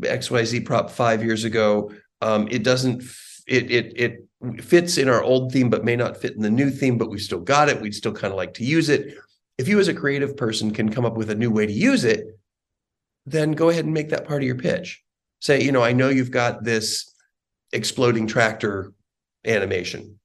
XYZ 0.00 0.64
prop 0.64 0.90
five 0.90 1.22
years 1.22 1.44
ago. 1.44 1.92
Um, 2.20 2.48
it 2.50 2.62
doesn't, 2.62 3.02
it, 3.46 3.70
it, 3.70 3.92
it 3.96 4.28
fits 4.62 4.98
in 4.98 5.08
our 5.08 5.22
old 5.22 5.52
theme, 5.52 5.70
but 5.70 5.84
may 5.84 5.96
not 5.96 6.16
fit 6.16 6.34
in 6.34 6.42
the 6.42 6.50
new 6.50 6.70
theme, 6.70 6.98
but 6.98 7.10
we've 7.10 7.20
still 7.20 7.40
got 7.40 7.68
it. 7.68 7.80
We'd 7.80 7.94
still 7.94 8.12
kind 8.12 8.32
of 8.32 8.36
like 8.36 8.54
to 8.54 8.64
use 8.64 8.88
it. 8.88 9.16
If 9.58 9.68
you 9.68 9.78
as 9.78 9.88
a 9.88 9.94
creative 9.94 10.36
person 10.36 10.72
can 10.72 10.88
come 10.88 11.04
up 11.04 11.16
with 11.16 11.30
a 11.30 11.34
new 11.34 11.50
way 11.50 11.66
to 11.66 11.72
use 11.72 12.04
it, 12.04 12.38
then 13.26 13.52
go 13.52 13.70
ahead 13.70 13.84
and 13.84 13.94
make 13.94 14.10
that 14.10 14.26
part 14.26 14.42
of 14.42 14.46
your 14.46 14.56
pitch. 14.56 15.02
Say, 15.40 15.62
you 15.62 15.72
know, 15.72 15.82
I 15.82 15.92
know 15.92 16.08
you've 16.08 16.30
got 16.30 16.64
this 16.64 17.10
exploding 17.72 18.26
tractor 18.26 18.92
animation 19.44 20.18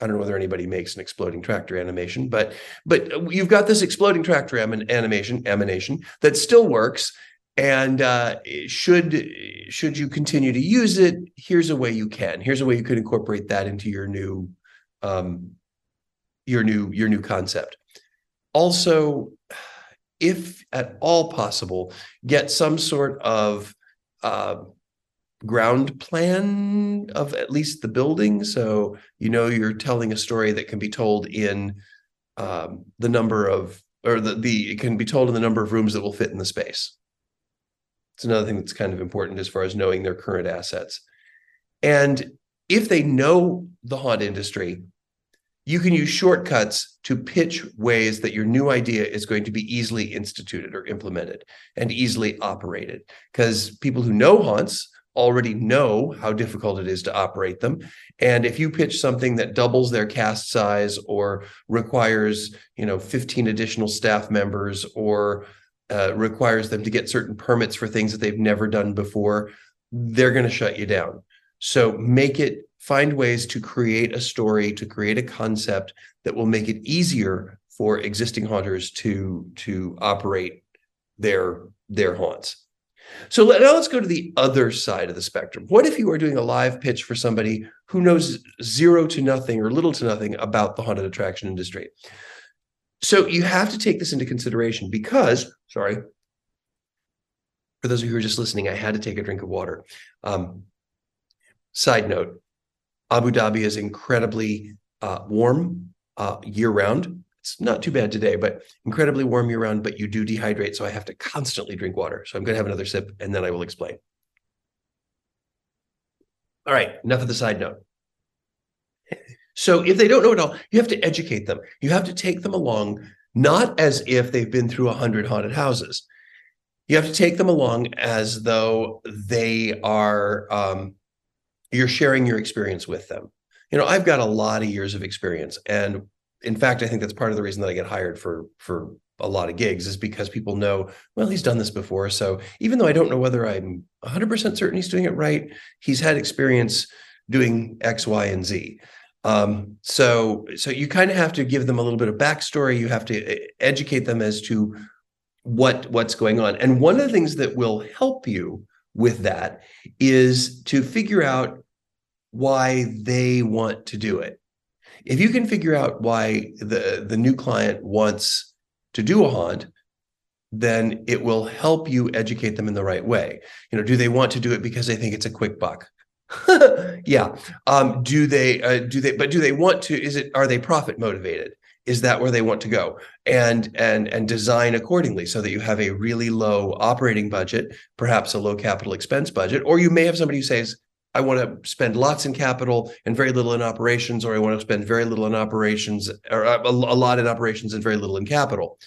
I 0.00 0.06
don't 0.06 0.14
know 0.16 0.20
whether 0.20 0.36
anybody 0.36 0.66
makes 0.66 0.94
an 0.94 1.00
exploding 1.00 1.42
tractor 1.42 1.78
animation, 1.78 2.28
but 2.28 2.54
but 2.86 3.12
uh, 3.12 3.28
you've 3.28 3.48
got 3.48 3.66
this 3.66 3.82
exploding 3.82 4.22
tractor 4.22 4.58
animation 4.58 5.46
emanation 5.46 6.00
that 6.22 6.36
still 6.36 6.66
works. 6.66 7.12
And 7.60 8.00
uh, 8.00 8.36
should 8.68 9.30
should 9.68 9.98
you 9.98 10.08
continue 10.08 10.50
to 10.50 10.58
use 10.58 10.96
it, 10.96 11.16
here's 11.36 11.68
a 11.68 11.76
way 11.76 11.90
you 11.90 12.08
can. 12.08 12.40
Here's 12.40 12.62
a 12.62 12.64
way 12.64 12.74
you 12.74 12.82
could 12.82 12.96
incorporate 12.96 13.48
that 13.48 13.66
into 13.66 13.90
your 13.90 14.06
new 14.06 14.48
um, 15.02 15.50
your 16.46 16.64
new 16.64 16.90
your 16.90 17.10
new 17.10 17.20
concept. 17.20 17.76
Also, 18.54 19.32
if 20.20 20.64
at 20.72 20.96
all 21.00 21.30
possible, 21.32 21.92
get 22.24 22.50
some 22.50 22.78
sort 22.78 23.20
of 23.20 23.74
uh, 24.22 24.56
ground 25.44 26.00
plan 26.00 27.10
of 27.14 27.34
at 27.34 27.50
least 27.50 27.82
the 27.82 27.88
building 27.88 28.42
so 28.42 28.96
you 29.18 29.28
know 29.28 29.48
you're 29.48 29.74
telling 29.74 30.12
a 30.12 30.16
story 30.16 30.52
that 30.52 30.68
can 30.68 30.78
be 30.78 30.88
told 30.88 31.26
in 31.26 31.74
um, 32.38 32.86
the 32.98 33.08
number 33.08 33.46
of 33.46 33.82
or 34.04 34.18
the 34.18 34.34
the 34.34 34.70
it 34.70 34.80
can 34.80 34.96
be 34.96 35.04
told 35.04 35.28
in 35.28 35.34
the 35.34 35.40
number 35.40 35.62
of 35.62 35.72
rooms 35.72 35.92
that 35.92 36.02
will 36.02 36.12
fit 36.12 36.30
in 36.30 36.38
the 36.38 36.44
space 36.44 36.96
it's 38.20 38.26
another 38.26 38.44
thing 38.44 38.56
that's 38.56 38.74
kind 38.74 38.92
of 38.92 39.00
important 39.00 39.38
as 39.38 39.48
far 39.48 39.62
as 39.62 39.74
knowing 39.74 40.02
their 40.02 40.14
current 40.14 40.46
assets. 40.46 41.00
And 41.82 42.32
if 42.68 42.90
they 42.90 43.02
know 43.02 43.66
the 43.82 43.96
haunt 43.96 44.20
industry 44.20 44.82
you 45.66 45.78
can 45.78 45.92
use 45.92 46.08
shortcuts 46.08 46.98
to 47.04 47.16
pitch 47.16 47.64
ways 47.76 48.20
that 48.20 48.32
your 48.32 48.44
new 48.44 48.70
idea 48.70 49.04
is 49.04 49.24
going 49.24 49.44
to 49.44 49.50
be 49.50 49.62
easily 49.72 50.04
instituted 50.04 50.74
or 50.74 50.86
implemented 50.86 51.44
and 51.76 51.92
easily 51.92 52.38
operated. 52.40 53.02
Because 53.30 53.76
people 53.76 54.02
who 54.02 54.12
know 54.12 54.42
haunts 54.42 54.90
already 55.14 55.54
know 55.54 56.14
how 56.18 56.32
difficult 56.32 56.80
it 56.80 56.88
is 56.88 57.02
to 57.04 57.14
operate 57.14 57.60
them. 57.60 57.78
And 58.18 58.44
if 58.44 58.58
you 58.58 58.70
pitch 58.70 59.00
something 59.00 59.36
that 59.36 59.54
doubles 59.54 59.90
their 59.90 60.06
cast 60.06 60.50
size 60.50 60.98
or 61.06 61.44
requires 61.68 62.54
you 62.76 62.86
know 62.86 62.98
15 62.98 63.46
additional 63.46 63.88
staff 63.88 64.30
members 64.30 64.84
or 64.94 65.46
uh, 65.90 66.14
requires 66.14 66.70
them 66.70 66.82
to 66.82 66.90
get 66.90 67.08
certain 67.08 67.36
permits 67.36 67.74
for 67.74 67.86
things 67.86 68.12
that 68.12 68.20
they've 68.20 68.38
never 68.38 68.66
done 68.66 68.92
before 68.92 69.50
they're 69.92 70.32
going 70.32 70.44
to 70.44 70.50
shut 70.50 70.78
you 70.78 70.86
down 70.86 71.22
so 71.58 71.92
make 71.98 72.40
it 72.40 72.62
find 72.78 73.12
ways 73.12 73.46
to 73.46 73.60
create 73.60 74.14
a 74.14 74.20
story 74.20 74.72
to 74.72 74.86
create 74.86 75.18
a 75.18 75.22
concept 75.22 75.92
that 76.24 76.34
will 76.34 76.46
make 76.46 76.68
it 76.68 76.80
easier 76.84 77.58
for 77.68 77.98
existing 77.98 78.44
haunters 78.44 78.90
to 78.90 79.46
to 79.56 79.96
operate 80.00 80.62
their 81.18 81.62
their 81.88 82.14
haunts 82.14 82.66
so 83.28 83.44
let, 83.44 83.60
now 83.60 83.74
let's 83.74 83.88
go 83.88 84.00
to 84.00 84.06
the 84.06 84.32
other 84.36 84.70
side 84.70 85.08
of 85.08 85.14
the 85.14 85.22
spectrum. 85.22 85.66
What 85.68 85.86
if 85.86 85.98
you 85.98 86.10
are 86.10 86.18
doing 86.18 86.36
a 86.36 86.42
live 86.42 86.80
pitch 86.80 87.04
for 87.04 87.14
somebody 87.14 87.66
who 87.86 88.00
knows 88.00 88.38
zero 88.62 89.06
to 89.08 89.22
nothing 89.22 89.60
or 89.60 89.70
little 89.70 89.92
to 89.92 90.04
nothing 90.04 90.36
about 90.36 90.76
the 90.76 90.82
haunted 90.82 91.04
attraction 91.04 91.48
industry? 91.48 91.88
So 93.02 93.26
you 93.26 93.42
have 93.42 93.70
to 93.70 93.78
take 93.78 93.98
this 93.98 94.12
into 94.12 94.26
consideration 94.26 94.90
because, 94.90 95.52
sorry, 95.70 95.96
for 97.80 97.88
those 97.88 98.02
of 98.02 98.06
you 98.06 98.10
who 98.12 98.18
are 98.18 98.22
just 98.22 98.38
listening, 98.38 98.68
I 98.68 98.74
had 98.74 98.94
to 98.94 99.00
take 99.00 99.18
a 99.18 99.22
drink 99.22 99.42
of 99.42 99.48
water. 99.48 99.84
Um, 100.22 100.64
side 101.72 102.08
note 102.08 102.42
Abu 103.10 103.30
Dhabi 103.30 103.60
is 103.60 103.76
incredibly 103.76 104.76
uh, 105.00 105.20
warm 105.28 105.94
uh, 106.16 106.36
year 106.44 106.70
round. 106.70 107.24
It's 107.40 107.60
not 107.60 107.82
too 107.82 107.90
bad 107.90 108.12
today, 108.12 108.36
but 108.36 108.62
incredibly 108.84 109.24
warm 109.24 109.48
year 109.48 109.60
round, 109.60 109.82
but 109.82 109.98
you 109.98 110.06
do 110.06 110.26
dehydrate. 110.26 110.76
So 110.76 110.84
I 110.84 110.90
have 110.90 111.06
to 111.06 111.14
constantly 111.14 111.74
drink 111.74 111.96
water. 111.96 112.24
So 112.26 112.36
I'm 112.36 112.44
going 112.44 112.54
to 112.54 112.58
have 112.58 112.66
another 112.66 112.84
sip 112.84 113.10
and 113.18 113.34
then 113.34 113.44
I 113.44 113.50
will 113.50 113.62
explain. 113.62 113.96
All 116.66 116.74
right, 116.74 116.96
enough 117.02 117.22
of 117.22 117.28
the 117.28 117.34
side 117.34 117.58
note. 117.58 117.82
So 119.54 119.82
if 119.82 119.96
they 119.96 120.06
don't 120.06 120.22
know 120.22 120.32
it 120.32 120.38
all, 120.38 120.54
you 120.70 120.78
have 120.78 120.88
to 120.88 121.00
educate 121.00 121.46
them. 121.46 121.60
You 121.80 121.90
have 121.90 122.04
to 122.04 122.14
take 122.14 122.42
them 122.42 122.54
along, 122.54 123.06
not 123.34 123.78
as 123.78 124.02
if 124.06 124.32
they've 124.32 124.50
been 124.50 124.68
through 124.68 124.88
a 124.88 124.94
hundred 124.94 125.26
haunted 125.26 125.52
houses. 125.52 126.06
You 126.88 126.96
have 126.96 127.06
to 127.06 127.12
take 127.12 127.36
them 127.36 127.48
along 127.48 127.94
as 127.94 128.42
though 128.42 129.00
they 129.04 129.80
are, 129.80 130.52
um, 130.52 130.94
you're 131.70 131.88
sharing 131.88 132.26
your 132.26 132.38
experience 132.38 132.88
with 132.88 133.08
them. 133.08 133.30
You 133.70 133.78
know, 133.78 133.86
I've 133.86 134.04
got 134.04 134.18
a 134.18 134.24
lot 134.24 134.62
of 134.62 134.68
years 134.68 134.94
of 134.94 135.04
experience, 135.04 135.58
and 135.66 136.08
in 136.42 136.56
fact, 136.56 136.82
I 136.82 136.88
think 136.88 137.00
that's 137.00 137.12
part 137.12 137.30
of 137.30 137.36
the 137.36 137.42
reason 137.42 137.60
that 137.62 137.68
I 137.68 137.74
get 137.74 137.86
hired 137.86 138.18
for 138.18 138.46
for 138.58 138.90
a 139.20 139.28
lot 139.28 139.48
of 139.48 139.56
gigs 139.56 139.86
is 139.86 139.96
because 139.96 140.28
people 140.28 140.56
know, 140.56 140.90
well, 141.14 141.28
he's 141.28 141.42
done 141.42 141.58
this 141.58 141.70
before. 141.70 142.10
So 142.10 142.40
even 142.58 142.78
though 142.78 142.86
I 142.86 142.92
don't 142.92 143.10
know 143.10 143.18
whether 143.18 143.46
I'm 143.46 143.84
100% 144.04 144.56
certain 144.56 144.76
he's 144.76 144.88
doing 144.88 145.04
it 145.04 145.14
right, 145.14 145.52
he's 145.80 146.00
had 146.00 146.16
experience 146.16 146.86
doing 147.28 147.76
X, 147.82 148.06
Y, 148.06 148.24
and 148.26 148.44
Z. 148.44 148.80
Um, 149.24 149.76
so 149.82 150.46
so 150.56 150.70
you 150.70 150.88
kind 150.88 151.10
of 151.10 151.16
have 151.16 151.32
to 151.34 151.44
give 151.44 151.66
them 151.66 151.78
a 151.78 151.82
little 151.82 151.98
bit 151.98 152.08
of 152.08 152.16
backstory. 152.16 152.78
You 152.78 152.88
have 152.88 153.04
to 153.06 153.24
eh, 153.24 153.46
educate 153.60 154.06
them 154.06 154.22
as 154.22 154.40
to 154.42 154.76
what 155.42 155.90
what's 155.90 156.14
going 156.14 156.40
on. 156.40 156.56
And 156.56 156.80
one 156.80 156.96
of 156.96 157.02
the 157.02 157.12
things 157.12 157.36
that 157.36 157.56
will 157.56 157.80
help 157.98 158.26
you 158.26 158.64
with 158.94 159.18
that 159.18 159.62
is 159.98 160.62
to 160.64 160.82
figure 160.82 161.22
out 161.22 161.62
why 162.30 162.86
they 163.02 163.42
want 163.42 163.86
to 163.86 163.96
do 163.96 164.18
it. 164.18 164.40
If 165.04 165.20
you 165.20 165.30
can 165.30 165.46
figure 165.46 165.74
out 165.74 166.02
why 166.02 166.52
the, 166.58 167.04
the 167.06 167.16
new 167.16 167.34
client 167.34 167.82
wants 167.82 168.52
to 168.94 169.02
do 169.02 169.24
a 169.24 169.30
haunt, 169.30 169.66
then 170.52 171.04
it 171.06 171.22
will 171.22 171.44
help 171.44 171.88
you 171.88 172.10
educate 172.12 172.56
them 172.56 172.68
in 172.68 172.74
the 172.74 172.84
right 172.84 173.04
way. 173.04 173.40
You 173.70 173.78
know, 173.78 173.84
do 173.84 173.96
they 173.96 174.08
want 174.08 174.32
to 174.32 174.40
do 174.40 174.52
it 174.52 174.62
because 174.62 174.86
they 174.86 174.96
think 174.96 175.14
it's 175.14 175.26
a 175.26 175.30
quick 175.30 175.58
buck? 175.58 175.88
yeah. 177.04 177.34
Um, 177.66 178.02
do 178.02 178.26
they 178.26 178.62
uh, 178.62 178.80
do 178.80 179.00
they 179.00 179.16
but 179.16 179.30
do 179.30 179.40
they 179.40 179.52
want 179.52 179.82
to 179.82 180.00
is 180.00 180.16
it 180.16 180.30
are 180.34 180.46
they 180.46 180.58
profit 180.58 180.98
motivated? 180.98 181.52
Is 181.86 182.02
that 182.02 182.20
where 182.20 182.30
they 182.30 182.42
want 182.42 182.60
to 182.62 182.68
go? 182.68 182.98
And 183.26 183.70
and 183.74 184.08
and 184.08 184.28
design 184.28 184.74
accordingly 184.74 185.26
so 185.26 185.40
that 185.40 185.50
you 185.50 185.60
have 185.60 185.80
a 185.80 185.90
really 185.90 186.30
low 186.30 186.76
operating 186.78 187.30
budget, 187.30 187.74
perhaps 187.96 188.34
a 188.34 188.38
low 188.38 188.54
capital 188.54 188.92
expense 188.92 189.30
budget, 189.30 189.62
or 189.64 189.78
you 189.78 189.90
may 189.90 190.04
have 190.04 190.16
somebody 190.16 190.38
who 190.38 190.44
says 190.44 190.76
I 191.14 191.20
want 191.20 191.40
to 191.40 191.68
spend 191.68 191.96
lots 191.96 192.24
in 192.24 192.32
capital 192.32 192.92
and 193.04 193.16
very 193.16 193.32
little 193.32 193.54
in 193.54 193.62
operations, 193.62 194.24
or 194.24 194.34
I 194.34 194.38
want 194.38 194.56
to 194.56 194.60
spend 194.60 194.84
very 194.84 195.04
little 195.04 195.26
in 195.26 195.34
operations 195.34 196.10
or 196.30 196.44
a, 196.44 196.60
a 196.62 196.70
lot 196.70 197.18
in 197.18 197.26
operations 197.26 197.74
and 197.74 197.82
very 197.82 197.96
little 197.96 198.16
in 198.16 198.26
capital. 198.26 198.78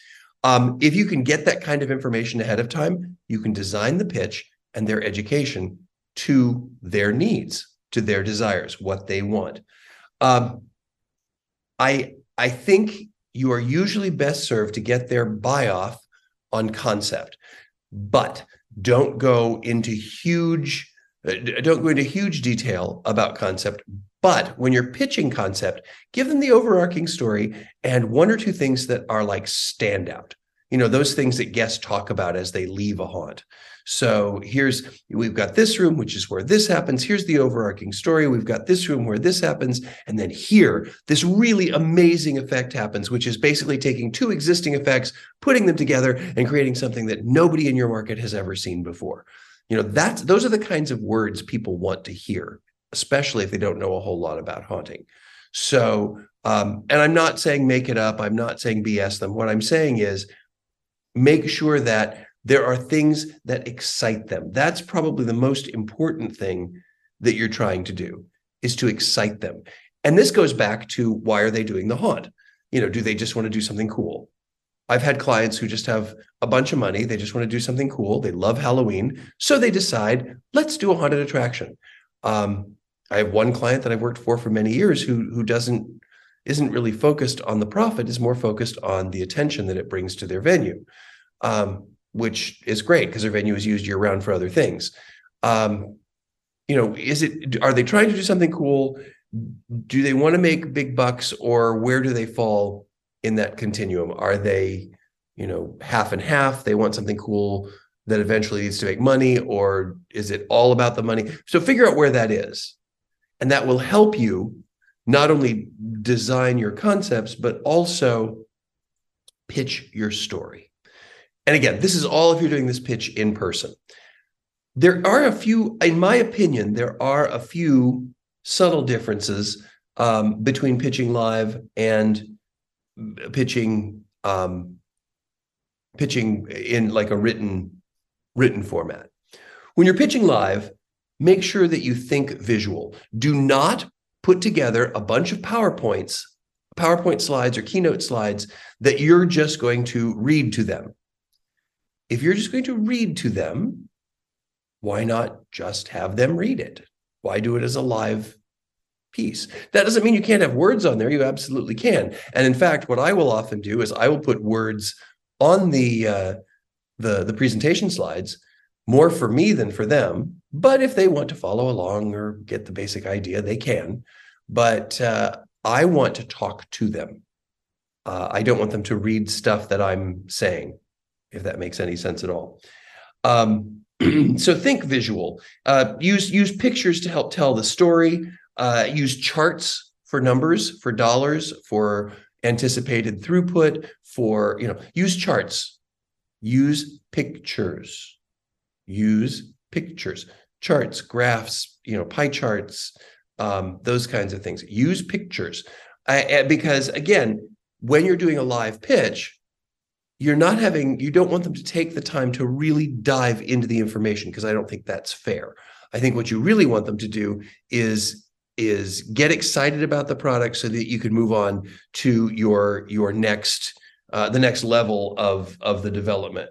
Um, 0.45 0.77
if 0.81 0.95
you 0.95 1.05
can 1.05 1.23
get 1.23 1.45
that 1.45 1.61
kind 1.61 1.83
of 1.83 1.91
information 1.91 2.41
ahead 2.41 2.59
of 2.59 2.69
time, 2.69 3.17
you 3.27 3.39
can 3.41 3.53
design 3.53 3.97
the 3.97 4.05
pitch 4.05 4.49
and 4.73 4.87
their 4.87 5.03
education 5.03 5.79
to 6.15 6.69
their 6.81 7.11
needs, 7.11 7.67
to 7.91 8.01
their 8.01 8.23
desires, 8.23 8.79
what 8.79 9.07
they 9.07 9.21
want. 9.21 9.61
Um, 10.21 10.63
I 11.79 12.15
I 12.37 12.49
think 12.49 13.09
you 13.33 13.51
are 13.51 13.59
usually 13.59 14.09
best 14.09 14.45
served 14.45 14.75
to 14.75 14.81
get 14.81 15.09
their 15.09 15.25
buy 15.25 15.69
off 15.69 15.99
on 16.51 16.69
concept, 16.69 17.37
but 17.91 18.45
don't 18.81 19.17
go 19.17 19.59
into 19.63 19.91
huge 19.91 20.91
uh, 21.27 21.33
don't 21.61 21.81
go 21.81 21.89
into 21.89 22.03
huge 22.03 22.41
detail 22.41 23.01
about 23.05 23.35
concept. 23.35 23.81
But 24.21 24.57
when 24.57 24.71
you're 24.71 24.91
pitching 24.91 25.29
concept, 25.29 25.81
give 26.13 26.27
them 26.27 26.39
the 26.39 26.51
overarching 26.51 27.07
story 27.07 27.53
and 27.83 28.09
one 28.09 28.31
or 28.31 28.37
two 28.37 28.53
things 28.53 28.87
that 28.87 29.05
are 29.09 29.23
like 29.23 29.45
standout. 29.45 30.33
You 30.69 30.77
know, 30.77 30.87
those 30.87 31.13
things 31.13 31.37
that 31.37 31.51
guests 31.51 31.77
talk 31.77 32.09
about 32.09 32.35
as 32.35 32.51
they 32.51 32.65
leave 32.65 32.99
a 32.99 33.07
haunt. 33.07 33.43
So 33.85 34.39
here's 34.43 35.01
we've 35.09 35.33
got 35.33 35.55
this 35.55 35.77
room, 35.79 35.97
which 35.97 36.15
is 36.15 36.29
where 36.29 36.43
this 36.43 36.67
happens. 36.67 37.03
Here's 37.03 37.25
the 37.25 37.39
overarching 37.39 37.91
story. 37.91 38.27
We've 38.27 38.45
got 38.45 38.65
this 38.65 38.87
room 38.87 39.05
where 39.05 39.19
this 39.19 39.41
happens. 39.41 39.81
And 40.07 40.17
then 40.17 40.29
here, 40.29 40.89
this 41.07 41.23
really 41.23 41.69
amazing 41.69 42.37
effect 42.37 42.71
happens, 42.71 43.11
which 43.11 43.27
is 43.27 43.37
basically 43.37 43.77
taking 43.77 44.11
two 44.11 44.31
existing 44.31 44.73
effects, 44.73 45.11
putting 45.41 45.65
them 45.65 45.75
together, 45.75 46.13
and 46.37 46.47
creating 46.47 46.75
something 46.75 47.07
that 47.07 47.25
nobody 47.25 47.67
in 47.67 47.75
your 47.75 47.89
market 47.89 48.17
has 48.19 48.33
ever 48.33 48.55
seen 48.55 48.83
before. 48.83 49.25
You 49.69 49.77
know, 49.77 49.83
that's 49.83 50.21
those 50.21 50.45
are 50.45 50.49
the 50.49 50.59
kinds 50.59 50.91
of 50.91 50.99
words 50.99 51.41
people 51.41 51.77
want 51.77 52.05
to 52.05 52.13
hear, 52.13 52.61
especially 52.93 53.43
if 53.43 53.51
they 53.51 53.57
don't 53.57 53.79
know 53.79 53.95
a 53.95 54.01
whole 54.01 54.19
lot 54.19 54.39
about 54.39 54.63
haunting. 54.63 55.05
So, 55.51 56.21
um, 56.45 56.83
and 56.89 57.01
I'm 57.01 57.13
not 57.13 57.39
saying 57.39 57.67
make 57.67 57.89
it 57.89 57.97
up. 57.97 58.21
I'm 58.21 58.35
not 58.35 58.59
saying 58.59 58.83
BS 58.83 59.19
them. 59.19 59.33
What 59.33 59.49
I'm 59.49 59.61
saying 59.61 59.99
is 59.99 60.27
make 61.15 61.49
sure 61.49 61.79
that 61.81 62.27
there 62.45 62.65
are 62.65 62.75
things 62.75 63.27
that 63.45 63.67
excite 63.67 64.27
them. 64.27 64.51
That's 64.51 64.81
probably 64.81 65.25
the 65.25 65.33
most 65.33 65.67
important 65.69 66.35
thing 66.35 66.81
that 67.21 67.35
you're 67.35 67.47
trying 67.47 67.83
to 67.85 67.93
do 67.93 68.25
is 68.61 68.75
to 68.77 68.87
excite 68.87 69.39
them. 69.41 69.63
And 70.03 70.17
this 70.17 70.31
goes 70.31 70.53
back 70.53 70.87
to 70.89 71.11
why 71.11 71.41
are 71.41 71.51
they 71.51 71.63
doing 71.63 71.87
the 71.87 71.95
haunt? 71.95 72.27
You 72.71 72.81
know, 72.81 72.89
do 72.89 73.01
they 73.01 73.15
just 73.15 73.35
want 73.35 73.45
to 73.45 73.49
do 73.49 73.61
something 73.61 73.87
cool? 73.87 74.29
I've 74.89 75.01
had 75.01 75.19
clients 75.19 75.57
who 75.57 75.67
just 75.67 75.85
have 75.85 76.13
a 76.41 76.47
bunch 76.47 76.73
of 76.73 76.79
money. 76.79 77.05
They 77.05 77.15
just 77.17 77.33
want 77.33 77.43
to 77.43 77.55
do 77.55 77.59
something 77.59 77.89
cool. 77.89 78.19
They 78.19 78.31
love 78.31 78.57
Halloween. 78.59 79.21
So 79.37 79.57
they 79.57 79.71
decide, 79.71 80.35
let's 80.53 80.77
do 80.77 80.91
a 80.91 80.95
haunted 80.95 81.19
attraction. 81.19 81.77
Um, 82.23 82.75
I 83.09 83.17
have 83.17 83.31
one 83.31 83.53
client 83.53 83.83
that 83.83 83.91
I've 83.91 84.01
worked 84.01 84.17
for 84.17 84.37
for 84.37 84.49
many 84.49 84.73
years 84.73 85.01
who 85.01 85.29
who 85.33 85.43
doesn't 85.43 86.01
isn't 86.45 86.71
really 86.71 86.91
focused 86.91 87.41
on 87.41 87.59
the 87.59 87.65
profit, 87.65 88.09
is 88.09 88.19
more 88.19 88.35
focused 88.35 88.77
on 88.83 89.11
the 89.11 89.21
attention 89.21 89.67
that 89.67 89.77
it 89.77 89.89
brings 89.89 90.15
to 90.17 90.27
their 90.27 90.41
venue, 90.41 90.83
um, 91.41 91.87
which 92.13 92.63
is 92.65 92.81
great 92.81 93.07
because 93.07 93.23
their 93.23 93.31
venue 93.31 93.55
is 93.55 93.65
used 93.65 93.85
year 93.85 93.97
round 93.97 94.23
for 94.23 94.33
other 94.33 94.49
things. 94.49 94.95
Um, 95.43 95.97
you 96.67 96.77
know, 96.77 96.95
is 96.95 97.21
it 97.21 97.61
are 97.61 97.73
they 97.73 97.83
trying 97.83 98.09
to 98.09 98.15
do 98.15 98.23
something 98.23 98.51
cool? 98.51 98.99
Do 99.87 100.01
they 100.01 100.13
want 100.13 100.35
to 100.35 100.41
make 100.41 100.73
big 100.73 100.95
bucks, 100.95 101.33
or 101.33 101.79
where 101.79 102.01
do 102.01 102.13
they 102.13 102.25
fall 102.25 102.87
in 103.23 103.35
that 103.35 103.57
continuum? 103.57 104.13
Are 104.15 104.37
they, 104.37 104.91
you 105.35 105.47
know, 105.47 105.77
half 105.81 106.13
and 106.13 106.21
half? 106.21 106.63
They 106.63 106.75
want 106.75 106.95
something 106.95 107.17
cool 107.17 107.69
that 108.05 108.19
eventually 108.19 108.61
needs 108.61 108.77
to 108.79 108.85
make 108.85 108.99
money, 108.99 109.39
or 109.39 109.97
is 110.11 110.31
it 110.31 110.45
all 110.49 110.71
about 110.71 110.95
the 110.95 111.03
money? 111.03 111.31
So 111.47 111.59
figure 111.59 111.87
out 111.87 111.95
where 111.95 112.11
that 112.11 112.31
is. 112.31 112.75
And 113.39 113.51
that 113.51 113.65
will 113.67 113.79
help 113.79 114.17
you 114.17 114.63
not 115.05 115.31
only 115.31 115.67
design 116.01 116.57
your 116.57 116.71
concepts, 116.71 117.35
but 117.35 117.61
also 117.63 118.45
pitch 119.47 119.89
your 119.93 120.11
story. 120.11 120.71
And 121.45 121.55
again, 121.55 121.79
this 121.79 121.95
is 121.95 122.05
all 122.05 122.33
if 122.33 122.41
you're 122.41 122.49
doing 122.49 122.67
this 122.67 122.79
pitch 122.79 123.15
in 123.15 123.33
person. 123.33 123.73
There 124.75 125.01
are 125.05 125.25
a 125.25 125.31
few, 125.31 125.77
in 125.81 125.99
my 125.99 126.15
opinion, 126.15 126.73
there 126.73 127.01
are 127.01 127.27
a 127.27 127.39
few 127.39 128.09
subtle 128.43 128.81
differences 128.83 129.65
um, 129.97 130.41
between 130.41 130.79
pitching 130.79 131.13
live 131.13 131.61
and 131.75 132.37
pitching 133.31 134.03
um, 134.23 134.77
pitching 135.97 136.47
in 136.49 136.89
like 136.89 137.11
a 137.11 137.17
written 137.17 137.81
written 138.35 138.63
format. 138.63 139.09
When 139.75 139.85
you're 139.85 139.97
pitching 139.97 140.25
live, 140.25 140.71
make 141.19 141.43
sure 141.43 141.67
that 141.67 141.81
you 141.81 141.93
think 141.93 142.41
visual. 142.41 142.95
Do 143.17 143.39
not 143.39 143.87
put 144.23 144.41
together 144.41 144.91
a 144.95 145.01
bunch 145.01 145.31
of 145.31 145.39
PowerPoints, 145.39 146.23
PowerPoint 146.77 147.21
slides 147.21 147.57
or 147.57 147.61
keynote 147.61 148.01
slides 148.01 148.51
that 148.79 148.99
you're 148.99 149.25
just 149.25 149.59
going 149.59 149.83
to 149.85 150.15
read 150.15 150.53
to 150.53 150.63
them. 150.63 150.95
If 152.13 152.21
you're 152.21 152.33
just 152.33 152.51
going 152.51 152.65
to 152.65 152.75
read 152.75 153.17
to 153.17 153.29
them, 153.29 153.89
why 154.81 155.03
not 155.03 155.49
just 155.51 155.89
have 155.89 156.15
them 156.15 156.37
read 156.37 156.59
it? 156.59 156.85
Why 157.21 157.39
do 157.39 157.55
it 157.55 157.63
as 157.63 157.75
a 157.75 157.81
live 157.81 158.37
piece. 159.13 159.47
That 159.71 159.83
doesn't 159.83 160.03
mean 160.03 160.13
you 160.13 160.21
can't 160.21 160.41
have 160.41 160.53
words 160.53 160.85
on 160.85 160.97
there. 160.97 161.09
You 161.09 161.23
absolutely 161.23 161.75
can. 161.75 162.15
And 162.33 162.45
in 162.45 162.53
fact, 162.53 162.89
what 162.89 162.99
I 162.99 163.13
will 163.13 163.31
often 163.31 163.61
do 163.61 163.81
is 163.81 163.91
I 163.93 164.09
will 164.09 164.19
put 164.19 164.43
words 164.43 164.95
on 165.39 165.69
the 165.69 166.07
uh, 166.07 166.33
the 166.97 167.23
the 167.23 167.33
presentation 167.33 167.89
slides 167.89 168.39
more 168.85 169.09
for 169.09 169.29
me 169.29 169.53
than 169.53 169.71
for 169.71 169.85
them. 169.85 170.41
But 170.51 170.81
if 170.81 170.95
they 170.95 171.07
want 171.07 171.29
to 171.29 171.35
follow 171.35 171.69
along 171.69 172.13
or 172.13 172.33
get 172.33 172.65
the 172.65 172.71
basic 172.71 173.05
idea, 173.05 173.41
they 173.41 173.57
can. 173.57 174.03
But 174.49 174.99
uh, 174.99 175.37
I 175.63 175.85
want 175.85 176.15
to 176.15 176.25
talk 176.25 176.69
to 176.71 176.89
them. 176.89 177.21
Uh, 178.05 178.27
I 178.29 178.43
don't 178.43 178.59
want 178.59 178.71
them 178.71 178.83
to 178.83 178.97
read 178.97 179.29
stuff 179.29 179.69
that 179.69 179.81
I'm 179.81 180.27
saying, 180.27 180.77
if 181.33 181.43
that 181.43 181.59
makes 181.59 181.79
any 181.79 181.95
sense 181.95 182.23
at 182.23 182.29
all. 182.29 182.59
Um, 183.23 183.81
so 184.37 184.55
think 184.55 184.83
visual. 184.83 185.41
Uh, 185.65 185.93
use 185.99 186.29
use 186.29 186.55
pictures 186.55 187.01
to 187.01 187.09
help 187.09 187.33
tell 187.33 187.53
the 187.53 187.63
story 187.63 188.25
uh, 188.57 188.87
use 188.91 189.17
charts 189.17 189.91
for 190.05 190.21
numbers, 190.21 190.79
for 190.79 190.91
dollars, 190.91 191.53
for 191.67 192.13
anticipated 192.43 193.21
throughput, 193.21 193.89
for, 194.03 194.57
you 194.59 194.67
know, 194.67 194.77
use 194.93 195.15
charts, 195.15 195.79
use 196.41 196.99
pictures, 197.11 198.17
use 198.85 199.53
pictures, 199.71 200.27
charts, 200.61 201.01
graphs, 201.01 201.79
you 201.83 201.97
know, 201.97 202.05
pie 202.05 202.27
charts, 202.27 202.95
um, 203.39 203.79
those 203.83 204.05
kinds 204.05 204.33
of 204.33 204.43
things. 204.43 204.63
Use 204.63 205.01
pictures. 205.01 205.63
I, 206.07 206.43
because 206.47 206.89
again, 206.89 207.49
when 207.79 208.05
you're 208.05 208.15
doing 208.17 208.37
a 208.37 208.43
live 208.43 208.81
pitch, 208.81 209.37
you're 210.19 210.35
not 210.35 210.59
having, 210.59 210.99
you 210.99 211.11
don't 211.11 211.29
want 211.29 211.43
them 211.43 211.53
to 211.53 211.63
take 211.63 211.93
the 211.93 212.01
time 212.01 212.31
to 212.33 212.45
really 212.45 212.87
dive 212.87 213.41
into 213.41 213.67
the 213.67 213.79
information 213.79 214.31
because 214.31 214.45
I 214.45 214.53
don't 214.53 214.69
think 214.69 214.85
that's 214.85 215.11
fair. 215.11 215.55
I 215.93 215.99
think 215.99 216.15
what 216.15 216.31
you 216.31 216.39
really 216.39 216.65
want 216.65 216.85
them 216.85 216.97
to 216.97 217.07
do 217.07 217.41
is 217.69 218.25
is 218.55 219.01
get 219.01 219.31
excited 219.31 219.81
about 219.81 220.07
the 220.07 220.15
product 220.15 220.55
so 220.55 220.67
that 220.67 220.87
you 220.87 220.99
can 220.99 221.11
move 221.13 221.31
on 221.31 221.67
to 221.91 222.29
your 222.33 222.85
your 222.87 223.11
next 223.11 223.79
uh, 224.11 224.29
the 224.29 224.39
next 224.39 224.63
level 224.63 225.15
of 225.17 225.57
of 225.61 225.81
the 225.81 225.91
development. 225.91 226.49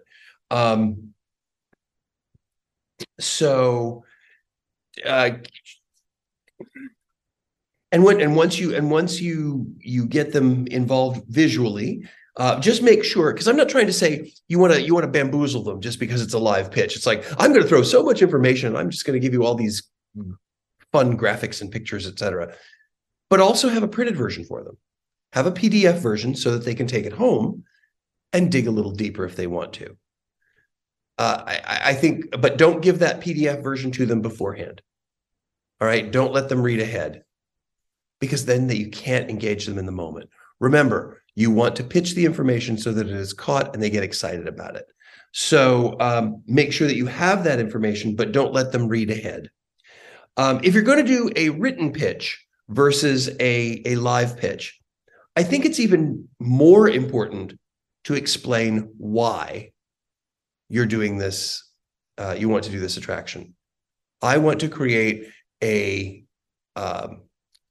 Um, 0.50 1.14
so, 3.20 4.04
uh, 5.04 5.30
and 7.90 8.04
when 8.04 8.20
and 8.20 8.36
once 8.36 8.58
you 8.58 8.74
and 8.74 8.90
once 8.90 9.20
you 9.20 9.74
you 9.78 10.06
get 10.06 10.32
them 10.32 10.66
involved 10.68 11.24
visually, 11.28 12.04
uh, 12.36 12.58
just 12.60 12.82
make 12.82 13.04
sure 13.04 13.32
because 13.32 13.48
I'm 13.48 13.56
not 13.56 13.68
trying 13.68 13.86
to 13.86 13.92
say 13.92 14.32
you 14.48 14.58
want 14.58 14.72
to 14.74 14.82
you 14.82 14.94
want 14.94 15.04
to 15.04 15.10
bamboozle 15.10 15.62
them 15.64 15.80
just 15.80 16.00
because 16.00 16.22
it's 16.22 16.34
a 16.34 16.38
live 16.38 16.70
pitch. 16.70 16.96
It's 16.96 17.06
like 17.06 17.24
I'm 17.38 17.52
going 17.52 17.62
to 17.62 17.68
throw 17.68 17.82
so 17.82 18.02
much 18.02 18.22
information. 18.22 18.76
I'm 18.76 18.90
just 18.90 19.04
going 19.04 19.20
to 19.20 19.20
give 19.20 19.34
you 19.34 19.44
all 19.44 19.54
these 19.54 19.82
fun 20.92 21.16
graphics 21.18 21.60
and 21.60 21.70
pictures, 21.70 22.06
etc. 22.06 22.54
But 23.30 23.40
also 23.40 23.68
have 23.68 23.82
a 23.82 23.88
printed 23.88 24.16
version 24.16 24.44
for 24.44 24.62
them. 24.62 24.76
Have 25.32 25.46
a 25.46 25.52
PDF 25.52 25.98
version 25.98 26.34
so 26.34 26.52
that 26.52 26.64
they 26.64 26.74
can 26.74 26.86
take 26.86 27.06
it 27.06 27.12
home 27.14 27.64
and 28.32 28.52
dig 28.52 28.66
a 28.66 28.70
little 28.70 28.92
deeper 28.92 29.24
if 29.24 29.36
they 29.36 29.46
want 29.46 29.74
to. 29.74 29.96
uh, 31.18 31.42
I, 31.46 31.80
I 31.90 31.94
think, 31.94 32.26
but 32.40 32.58
don't 32.58 32.82
give 32.82 32.98
that 33.00 33.20
PDF 33.20 33.62
version 33.62 33.90
to 33.92 34.06
them 34.06 34.22
beforehand. 34.22 34.82
All 35.80 35.86
right. 35.88 36.10
Don't 36.10 36.32
let 36.32 36.48
them 36.48 36.62
read 36.62 36.80
ahead 36.80 37.24
because 38.20 38.44
then 38.46 38.68
that 38.68 38.78
you 38.78 38.90
can't 38.90 39.30
engage 39.30 39.66
them 39.66 39.78
in 39.78 39.86
the 39.86 39.92
moment. 39.92 40.30
Remember, 40.60 41.21
you 41.34 41.50
want 41.50 41.76
to 41.76 41.84
pitch 41.84 42.14
the 42.14 42.24
information 42.24 42.76
so 42.76 42.92
that 42.92 43.08
it 43.08 43.14
is 43.14 43.32
caught 43.32 43.74
and 43.74 43.82
they 43.82 43.90
get 43.90 44.04
excited 44.04 44.46
about 44.46 44.76
it. 44.76 44.86
So 45.32 45.96
um, 45.98 46.42
make 46.46 46.72
sure 46.72 46.86
that 46.86 46.96
you 46.96 47.06
have 47.06 47.44
that 47.44 47.58
information, 47.58 48.14
but 48.16 48.32
don't 48.32 48.52
let 48.52 48.72
them 48.72 48.88
read 48.88 49.10
ahead. 49.10 49.50
Um, 50.36 50.60
if 50.62 50.74
you're 50.74 50.82
going 50.82 51.04
to 51.04 51.10
do 51.10 51.30
a 51.36 51.50
written 51.50 51.92
pitch 51.92 52.44
versus 52.68 53.30
a, 53.40 53.82
a 53.86 53.96
live 53.96 54.36
pitch, 54.36 54.78
I 55.36 55.42
think 55.42 55.64
it's 55.64 55.80
even 55.80 56.28
more 56.38 56.88
important 56.88 57.58
to 58.04 58.14
explain 58.14 58.92
why 58.98 59.72
you're 60.68 60.86
doing 60.86 61.16
this. 61.16 61.66
Uh, 62.18 62.34
you 62.38 62.48
want 62.48 62.64
to 62.64 62.70
do 62.70 62.80
this 62.80 62.98
attraction. 62.98 63.54
I 64.20 64.38
want 64.38 64.60
to 64.60 64.68
create 64.68 65.28
a 65.62 66.24
um, 66.76 67.22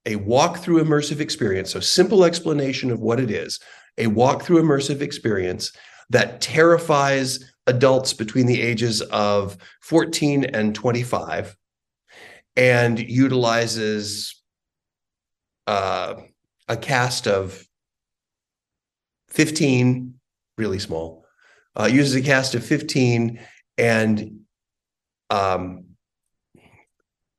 a 0.05 0.15
walk-through 0.15 0.83
immersive 0.83 1.19
experience. 1.19 1.71
So 1.71 1.79
simple 1.79 2.23
explanation 2.23 2.91
of 2.91 2.99
what 2.99 3.19
it 3.19 3.29
is. 3.29 3.59
A 3.97 4.07
walk-through 4.07 4.61
immersive 4.61 5.01
experience 5.01 5.71
that 6.09 6.41
terrifies 6.41 7.51
adults 7.67 8.13
between 8.13 8.47
the 8.47 8.61
ages 8.61 9.01
of 9.01 9.57
14 9.81 10.45
and 10.45 10.73
25 10.73 11.55
and 12.55 12.99
utilizes 12.99 14.41
uh, 15.67 16.15
a 16.67 16.77
cast 16.77 17.27
of 17.27 17.63
15, 19.29 20.15
really 20.57 20.79
small, 20.79 21.25
uh, 21.79 21.85
uses 21.85 22.15
a 22.15 22.21
cast 22.21 22.55
of 22.55 22.65
15 22.65 23.39
and 23.77 24.41
um, 25.29 25.85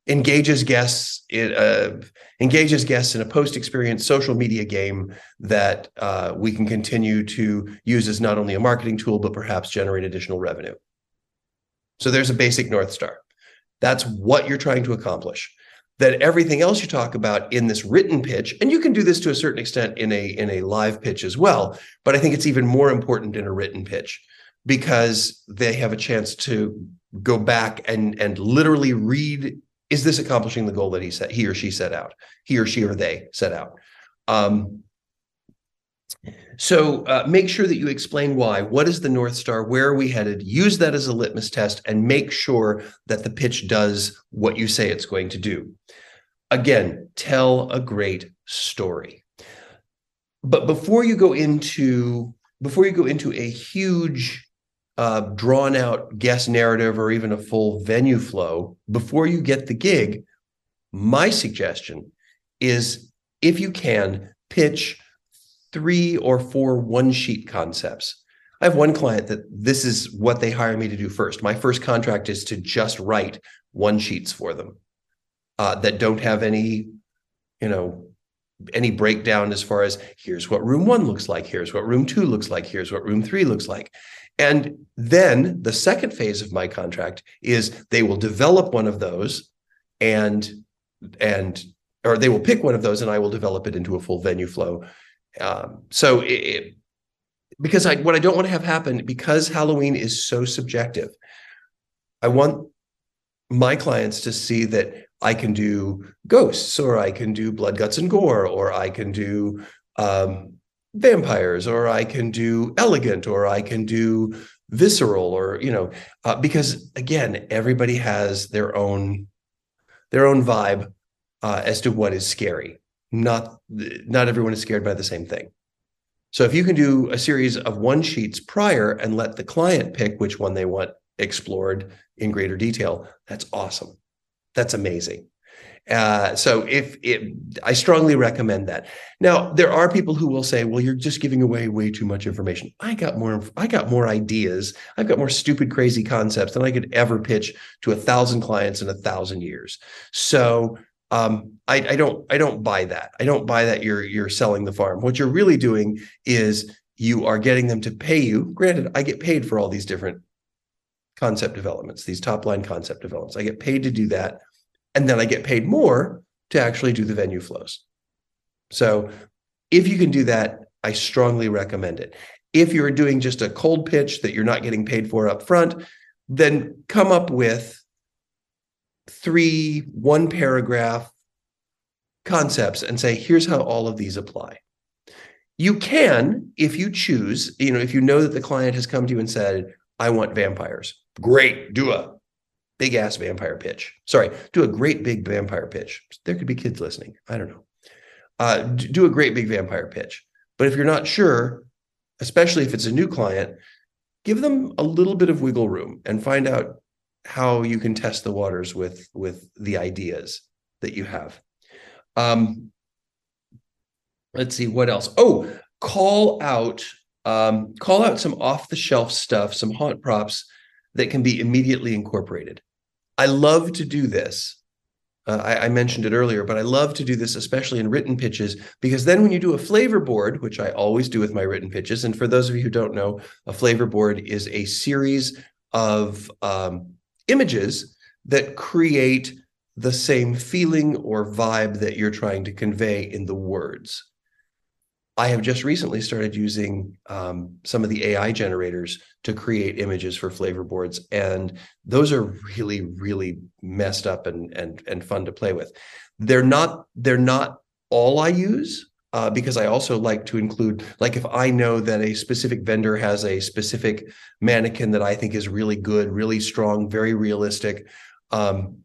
engages 0.07 0.65
guests 0.65 1.25
in 1.31 1.53
uh, 1.55 2.01
engages 2.41 2.85
guests 2.85 3.15
in 3.15 3.21
a 3.21 3.25
post-experience 3.25 4.05
social 4.05 4.35
media 4.35 4.65
game 4.65 5.15
that 5.39 5.89
uh, 5.99 6.35
we 6.37 6.51
can 6.51 6.67
continue 6.67 7.23
to 7.25 7.77
use 7.85 8.09
as 8.09 8.21
not 8.21 8.39
only 8.39 8.55
a 8.55 8.61
marketing 8.61 8.97
tool 8.97 9.19
but 9.19 9.33
perhaps 9.33 9.71
generate 9.71 10.05
additional 10.05 10.41
revenue. 10.41 10.75
So 12.01 12.11
there's 12.11 12.31
a 12.31 12.35
basic 12.35 12.69
north 12.69 12.91
star. 12.91 13.19
That's 13.81 14.05
what 14.05 14.49
you're 14.49 14.59
trying 14.59 14.85
to 14.85 14.93
accomplish. 14.93 15.53
That 15.99 16.21
everything 16.21 16.63
else 16.63 16.83
you 16.83 16.89
talk 16.89 17.15
about 17.15 17.53
in 17.53 17.69
this 17.69 17.85
written 17.85 18.23
pitch, 18.23 18.57
and 18.61 18.73
you 18.73 18.81
can 18.81 18.93
do 18.93 19.05
this 19.05 19.21
to 19.21 19.31
a 19.31 19.35
certain 19.37 19.61
extent 19.61 19.99
in 19.99 20.11
a 20.11 20.27
in 20.27 20.51
a 20.51 20.63
live 20.63 21.01
pitch 21.01 21.23
as 21.23 21.39
well, 21.39 21.79
but 22.05 22.17
I 22.17 22.19
think 22.19 22.35
it's 22.35 22.47
even 22.47 22.67
more 22.67 22.91
important 22.91 23.37
in 23.37 23.45
a 23.45 23.53
written 23.53 23.85
pitch 23.85 24.21
because 24.67 25.45
they 25.47 25.75
have 25.75 25.93
a 25.93 25.97
chance 25.97 26.35
to 26.35 26.89
go 27.23 27.39
back 27.39 27.83
and 27.87 28.21
and 28.21 28.37
literally 28.39 28.95
read 28.95 29.61
is 29.93 30.03
this 30.03 30.19
accomplishing 30.19 30.65
the 30.65 30.73
goal 30.73 30.89
that 30.91 31.03
he 31.03 31.11
set 31.11 31.31
he 31.31 31.47
or 31.47 31.55
she 31.55 31.71
set 31.71 31.93
out 31.93 32.15
he 32.45 32.59
or 32.59 32.67
she 32.67 32.83
or 32.83 32.95
they 32.95 33.29
set 33.33 33.53
out? 33.53 33.79
Um, 34.27 34.83
so 36.57 37.05
uh, 37.05 37.25
make 37.29 37.49
sure 37.49 37.67
that 37.67 37.77
you 37.77 37.89
explain 37.89 38.37
why. 38.37 38.63
What 38.63 38.89
is 38.89 39.01
the 39.01 39.09
north 39.11 39.35
star? 39.35 39.65
Where 39.65 39.89
are 39.89 39.95
we 39.95 40.09
headed? 40.09 40.43
Use 40.43 40.79
that 40.79 40.95
as 40.95 41.09
a 41.09 41.13
litmus 41.13 41.51
test 41.51 41.83
and 41.87 42.07
make 42.07 42.33
sure 42.33 42.85
that 43.07 43.23
the 43.23 43.31
pitch 43.31 43.69
does 43.69 44.19
what 44.31 44.57
you 44.57 44.67
say 44.67 44.89
it's 44.89 45.07
going 45.07 45.29
to 45.31 45.39
do. 45.39 45.75
Again 46.51 47.11
tell 47.15 47.71
a 47.71 47.81
great 47.81 48.31
story. 48.47 49.25
But 50.43 50.67
before 50.67 51.05
you 51.05 51.17
go 51.17 51.35
into 51.35 52.35
before 52.63 52.87
you 52.87 52.93
go 52.93 53.07
into 53.07 53.33
a 53.33 53.51
huge 53.51 54.43
uh, 54.99 55.21
drawn 55.21 55.75
out 55.75 56.19
guest 56.19 56.49
narrative 56.49 56.99
or 56.99 57.11
even 57.11 57.33
a 57.33 57.39
full 57.39 57.83
venue 57.85 58.19
flow 58.19 58.77
before 58.91 59.27
you 59.27 59.41
get 59.41 59.67
the 59.67 59.75
gig, 59.75 60.25
my 60.93 61.31
suggestion 61.31 62.13
is 62.61 63.13
if 63.41 63.59
you 63.59 63.71
can 63.71 64.33
pitch 64.51 65.01
three 65.73 66.17
or 66.19 66.39
four 66.39 66.79
one 66.79 67.11
sheet 67.11 67.49
concepts. 67.49 68.23
I 68.61 68.67
have 68.67 68.77
one 68.77 68.95
client 68.95 69.27
that 69.29 69.45
this 69.51 69.85
is 69.85 70.13
what 70.13 70.41
they 70.41 70.51
hire 70.51 70.77
me 70.77 70.87
to 70.87 70.97
do 70.97 71.09
first. 71.09 71.43
My 71.43 71.55
first 71.55 71.83
contract 71.83 72.29
is 72.29 72.45
to 72.45 72.57
just 72.57 73.01
write 73.01 73.41
one 73.73 73.99
sheets 73.99 74.31
for 74.31 74.55
them 74.55 74.77
uh, 75.59 75.77
that 75.77 75.99
don't 75.99 76.21
have 76.21 76.43
any, 76.43 76.91
you 77.61 77.69
know, 77.69 78.12
any 78.73 78.91
breakdown 78.91 79.53
as 79.53 79.63
far 79.63 79.83
as 79.83 79.99
here's 80.17 80.51
what 80.51 80.65
room 80.65 80.87
one 80.87 81.07
looks 81.07 81.29
like, 81.29 81.47
here's 81.47 81.73
what 81.73 81.87
room 81.87 82.07
two 82.07 82.23
looks 82.23 82.51
like, 82.51 82.67
here's 82.67 82.93
what 82.93 83.05
room 83.05 83.23
three 83.23 83.45
looks 83.45 83.69
like. 83.69 83.93
And 84.39 84.87
then 84.97 85.63
the 85.63 85.73
second 85.73 86.13
phase 86.13 86.43
of 86.43 86.53
my 86.53 86.67
contract 86.67 87.23
is 87.43 87.85
they 87.91 88.03
will 88.03 88.17
develop 88.17 88.73
one 88.73 88.87
of 88.87 88.99
those 88.99 89.51
and 90.01 90.51
and 91.21 91.63
or 92.05 92.19
they 92.19 92.29
will 92.29 92.41
pick 92.41 92.63
one 92.63 92.75
of 92.75 92.83
those 92.83 93.03
and 93.03 93.11
I 93.11 93.19
will 93.19 93.31
develop 93.31 93.67
it 93.67 93.77
into 93.77 93.97
a 93.97 94.01
full 94.01 94.21
venue 94.21 94.47
flow. 94.47 94.85
Um, 95.41 95.85
so 95.91 96.21
it, 96.21 96.27
it, 96.33 96.75
because 97.61 97.87
I 97.87 97.97
what 97.97 98.15
I 98.15 98.19
don't 98.19 98.35
want 98.35 98.47
to 98.47 98.53
have 98.53 98.65
happen 98.65 99.05
because 99.05 99.49
Halloween 99.49 99.95
is 99.95 100.27
so 100.27 100.45
subjective, 100.45 101.11
I 102.21 102.29
want 102.29 102.69
my 103.51 103.77
clients 103.77 104.23
to 104.23 104.33
see 104.33 104.65
that 104.67 105.07
I 105.23 105.35
can 105.35 105.53
do 105.53 106.05
ghosts 106.27 106.79
or 106.79 106.99
I 106.99 107.11
can 107.11 107.33
do 107.33 107.53
blood, 107.53 107.79
guts, 107.79 107.99
and 107.99 108.11
gore, 108.11 108.47
or 108.47 108.73
I 108.73 108.91
can 108.91 109.13
do 109.13 109.65
um, 109.97 110.55
vampires 110.95 111.67
or 111.67 111.89
i 111.89 112.05
can 112.05 112.31
do 112.31 112.75
elegant 112.77 113.27
or 113.27 113.47
i 113.47 113.63
can 113.63 113.87
do 113.87 114.35
visceral 114.69 115.33
or 115.33 115.59
you 115.63 115.73
know 115.73 115.91
uh, 116.25 116.35
because 116.35 116.93
again 116.97 117.47
everybody 117.51 117.97
has 117.97 118.49
their 118.49 118.77
own 118.77 119.27
their 120.13 120.27
own 120.27 120.45
vibe 120.45 120.93
uh, 121.43 121.61
as 121.65 121.81
to 121.81 121.91
what 121.91 122.15
is 122.15 122.27
scary. 122.27 122.79
Not 123.11 123.59
not 123.69 124.29
everyone 124.29 124.53
is 124.53 124.61
scared 124.61 124.85
by 124.85 124.95
the 124.95 125.05
same 125.05 125.27
thing. 125.27 125.51
So 126.31 126.45
if 126.45 126.55
you 126.55 126.65
can 126.65 126.77
do 126.77 127.11
a 127.11 127.19
series 127.19 127.59
of 127.59 127.77
one 127.77 128.01
sheets 128.01 128.41
prior 128.41 128.93
and 128.93 129.17
let 129.17 129.37
the 129.37 129.45
client 129.45 129.93
pick 129.93 130.19
which 130.19 130.39
one 130.39 130.55
they 130.55 130.65
want 130.65 130.91
explored 131.19 131.93
in 132.17 132.31
greater 132.31 132.57
detail 132.57 133.07
that's 133.27 133.45
awesome 133.53 133.97
that's 134.55 134.75
amazing 134.75 135.27
uh, 135.91 136.37
so 136.37 136.63
if 136.63 136.97
it, 137.03 137.35
I 137.65 137.73
strongly 137.73 138.15
recommend 138.15 138.69
that. 138.69 138.87
Now 139.21 139.53
there 139.53 139.73
are 139.73 139.91
people 139.91 140.15
who 140.15 140.29
will 140.29 140.45
say, 140.45 140.63
"Well, 140.63 140.81
you're 140.81 140.95
just 140.95 141.21
giving 141.21 141.43
away 141.43 141.67
way 141.69 141.91
too 141.91 142.05
much 142.05 142.27
information." 142.27 142.73
I 142.79 142.95
got 142.95 143.19
more. 143.19 143.43
I 143.57 143.67
got 143.67 143.91
more 143.91 144.07
ideas. 144.07 144.75
I've 144.97 145.09
got 145.09 145.19
more 145.19 145.29
stupid, 145.29 145.73
crazy 145.73 146.05
concepts 146.05 146.53
than 146.55 146.63
I 146.63 146.71
could 146.71 146.93
ever 146.93 147.19
pitch 147.19 147.53
to 147.83 147.91
a 147.91 147.97
thousand 147.97 148.43
clients 148.43 148.81
in 148.81 148.89
a 148.89 148.95
thousand 148.95 149.41
years. 149.41 149.81
So 150.13 150.79
um, 151.11 151.55
I, 151.67 151.77
I 151.89 151.97
don't. 151.97 152.25
I 152.31 152.39
don't 152.39 152.63
buy 152.63 152.85
that. 152.85 153.11
I 153.19 153.25
don't 153.25 153.47
buy 153.47 153.65
that 153.65 153.83
you're 153.83 154.05
you're 154.05 154.29
selling 154.29 154.65
the 154.65 154.73
farm. 154.73 155.01
What 155.01 155.19
you're 155.19 155.29
really 155.29 155.57
doing 155.57 155.99
is 156.25 156.77
you 156.97 157.27
are 157.27 157.39
getting 157.39 157.67
them 157.67 157.81
to 157.81 157.91
pay 157.91 158.21
you. 158.21 158.53
Granted, 158.55 158.93
I 158.95 159.03
get 159.03 159.19
paid 159.19 159.49
for 159.49 159.59
all 159.59 159.69
these 159.69 159.87
different 159.87 160.23
concept 161.17 161.55
developments, 161.55 162.05
these 162.05 162.21
top 162.21 162.47
line 162.47 162.63
concept 162.63 163.03
developments. 163.03 163.37
I 163.37 163.43
get 163.43 163.61
paid 163.61 163.83
to 163.85 163.91
do 163.91 164.09
that 164.09 164.41
and 164.95 165.09
then 165.09 165.21
I 165.21 165.25
get 165.25 165.45
paid 165.45 165.67
more 165.67 166.23
to 166.51 166.61
actually 166.61 166.93
do 166.93 167.05
the 167.05 167.15
venue 167.15 167.41
flows. 167.41 167.85
So 168.71 169.11
if 169.71 169.89
you 169.89 169.99
can 169.99 170.11
do 170.11 170.25
that, 170.25 170.61
I 170.83 170.93
strongly 170.93 171.49
recommend 171.49 172.01
it. 172.01 172.15
If 172.53 172.73
you're 172.73 172.91
doing 172.91 173.21
just 173.21 173.41
a 173.41 173.49
cold 173.49 173.87
pitch 173.87 174.23
that 174.23 174.35
you're 174.35 174.45
not 174.45 174.63
getting 174.63 174.85
paid 174.85 175.09
for 175.09 175.29
up 175.29 175.43
front, 175.43 175.85
then 176.29 176.85
come 176.89 177.11
up 177.11 177.31
with 177.31 177.83
three 179.09 179.81
one 179.81 180.29
paragraph 180.29 181.11
concepts 182.25 182.83
and 182.83 183.01
say, 183.01 183.15
here's 183.15 183.47
how 183.47 183.61
all 183.61 183.89
of 183.89 183.97
these 183.97 184.17
apply. 184.17 184.59
You 185.59 185.75
can, 185.75 186.53
if 186.57 186.77
you 186.77 186.91
choose, 186.91 187.55
you 187.59 187.73
know, 187.73 187.79
if 187.79 187.95
you 187.95 188.01
know 188.01 188.23
that 188.23 188.33
the 188.33 188.41
client 188.41 188.75
has 188.75 188.87
come 188.87 189.07
to 189.07 189.15
you 189.15 189.21
and 189.21 189.31
said, 189.31 189.75
I 189.99 190.11
want 190.11 190.35
vampires, 190.35 191.02
great, 191.21 191.75
do 191.75 191.93
a 191.93 192.15
big 192.79 192.95
ass 192.95 193.17
vampire 193.17 193.57
pitch. 193.57 193.95
Sorry, 194.07 194.31
do 194.53 194.65
a 194.65 194.69
great 194.69 195.03
big 195.03 195.27
vampire 195.27 195.67
pitch. 195.67 196.03
There 196.25 196.35
could 196.35 196.47
be 196.47 196.55
kids 196.55 196.81
listening. 196.81 197.15
I 197.29 197.39
don't 197.39 197.49
know. 197.49 197.65
Uh, 198.39 198.63
do 198.63 199.07
a 199.07 199.11
great 199.11 199.35
big 199.35 199.49
vampire 199.49 199.87
pitch. 199.87 200.25
But 200.59 200.67
if 200.67 200.77
you're 200.77 200.85
not 200.85 201.07
sure, 201.07 201.63
especially 202.21 202.65
if 202.65 202.75
it's 202.75 202.87
a 202.87 202.93
new 202.93 203.09
client, 203.09 203.57
give 204.25 204.41
them 204.41 204.73
a 204.79 204.83
little 204.83 205.15
bit 205.15 205.31
of 205.31 205.43
wiggle 205.43 205.69
room 205.69 206.01
and 206.07 206.23
find 206.23 206.49
out 206.49 206.83
how 207.25 207.63
you 207.63 207.79
can 207.79 207.95
test 207.95 208.25
the 208.25 208.33
waters 208.33 208.75
with 208.75 209.09
with 209.15 209.49
the 209.57 209.77
ideas 209.79 210.43
that 210.81 210.95
you 210.95 211.05
have. 211.05 211.41
Um, 212.17 212.73
let's 214.35 214.57
see 214.57 214.67
what 214.67 214.91
else. 214.91 215.15
Oh, 215.17 215.53
call 215.81 216.43
out 216.43 216.85
um, 217.25 217.75
call 217.79 218.05
out 218.05 218.19
some 218.19 218.35
off 218.35 218.69
the 218.69 218.77
shelf 218.77 219.13
stuff, 219.13 219.55
some 219.55 219.71
haunt 219.71 220.03
props 220.03 220.47
that 220.95 221.11
can 221.11 221.23
be 221.23 221.41
immediately 221.41 221.95
incorporated. 221.95 222.61
I 223.19 223.27
love 223.27 223.73
to 223.73 223.85
do 223.85 224.07
this. 224.07 224.57
Uh, 225.27 225.41
I, 225.45 225.67
I, 225.67 225.69
mentioned 225.69 226.05
it 226.05 226.13
earlier, 226.13 226.43
but 226.43 226.59
I 226.59 226.63
love 226.63 226.95
to 226.95 227.05
do 227.05 227.15
this, 227.15 227.37
especially 227.37 227.79
in 227.79 227.91
written 227.91 228.17
pitches, 228.17 228.57
because 228.81 229.05
then 229.05 229.23
when 229.23 229.31
you 229.31 229.39
do 229.39 229.53
a 229.53 229.59
flavor 229.59 230.01
board, 230.01 230.43
which 230.43 230.59
I 230.59 230.71
always 230.73 231.09
do 231.09 231.21
with 231.21 231.33
my 231.33 231.43
written 231.43 231.71
pitches, 231.71 232.05
and 232.05 232.17
for 232.17 232.27
those 232.27 232.51
of 232.51 232.57
you 232.57 232.63
who 232.63 232.71
don't 232.71 232.95
know, 232.95 233.21
a 233.47 233.53
flavor 233.53 233.87
board 233.87 234.19
is 234.27 234.49
a 234.49 234.65
series 234.65 235.39
of 235.73 236.29
um, 236.43 236.95
images 237.29 237.97
that 238.27 238.57
create 238.57 239.33
the 239.77 239.93
same 239.93 240.35
feeling 240.35 240.97
or 240.97 241.31
vibe 241.31 241.79
that 241.79 241.97
you're 241.97 242.11
trying 242.11 242.45
to 242.45 242.53
convey 242.53 243.05
in 243.05 243.25
the 243.25 243.35
words. 243.35 244.05
I 245.17 245.29
have 245.29 245.43
just 245.43 245.63
recently 245.63 246.01
started 246.01 246.35
using 246.35 246.97
um, 247.09 247.59
some 247.65 247.85
of 247.85 247.91
the 247.91 248.05
AI 248.05 248.33
generators 248.33 248.99
to 249.25 249.35
create 249.35 249.79
images 249.79 250.17
for 250.17 250.31
flavor 250.31 250.65
boards, 250.65 251.07
and 251.13 251.59
those 251.85 252.13
are 252.13 252.23
really, 252.57 252.81
really 252.81 253.41
messed 253.61 254.07
up 254.07 254.27
and 254.27 254.57
and 254.57 254.83
and 254.87 255.05
fun 255.05 255.27
to 255.27 255.33
play 255.33 255.53
with. 255.53 255.73
They're 256.19 256.43
not 256.43 256.87
they're 256.97 257.19
not 257.19 257.59
all 257.91 258.21
I 258.21 258.29
use 258.29 258.91
uh, 259.13 259.29
because 259.29 259.59
I 259.59 259.67
also 259.67 259.99
like 259.99 260.25
to 260.27 260.39
include 260.39 260.83
like 260.99 261.17
if 261.17 261.27
I 261.27 261.51
know 261.51 261.81
that 261.81 262.01
a 262.01 262.15
specific 262.15 262.63
vendor 262.63 262.97
has 262.97 263.25
a 263.25 263.41
specific 263.41 264.11
mannequin 264.41 264.93
that 264.93 265.03
I 265.03 265.15
think 265.15 265.35
is 265.35 265.49
really 265.49 265.77
good, 265.77 266.09
really 266.09 266.41
strong, 266.41 266.89
very 266.89 267.13
realistic. 267.13 267.87
Um, 268.31 268.79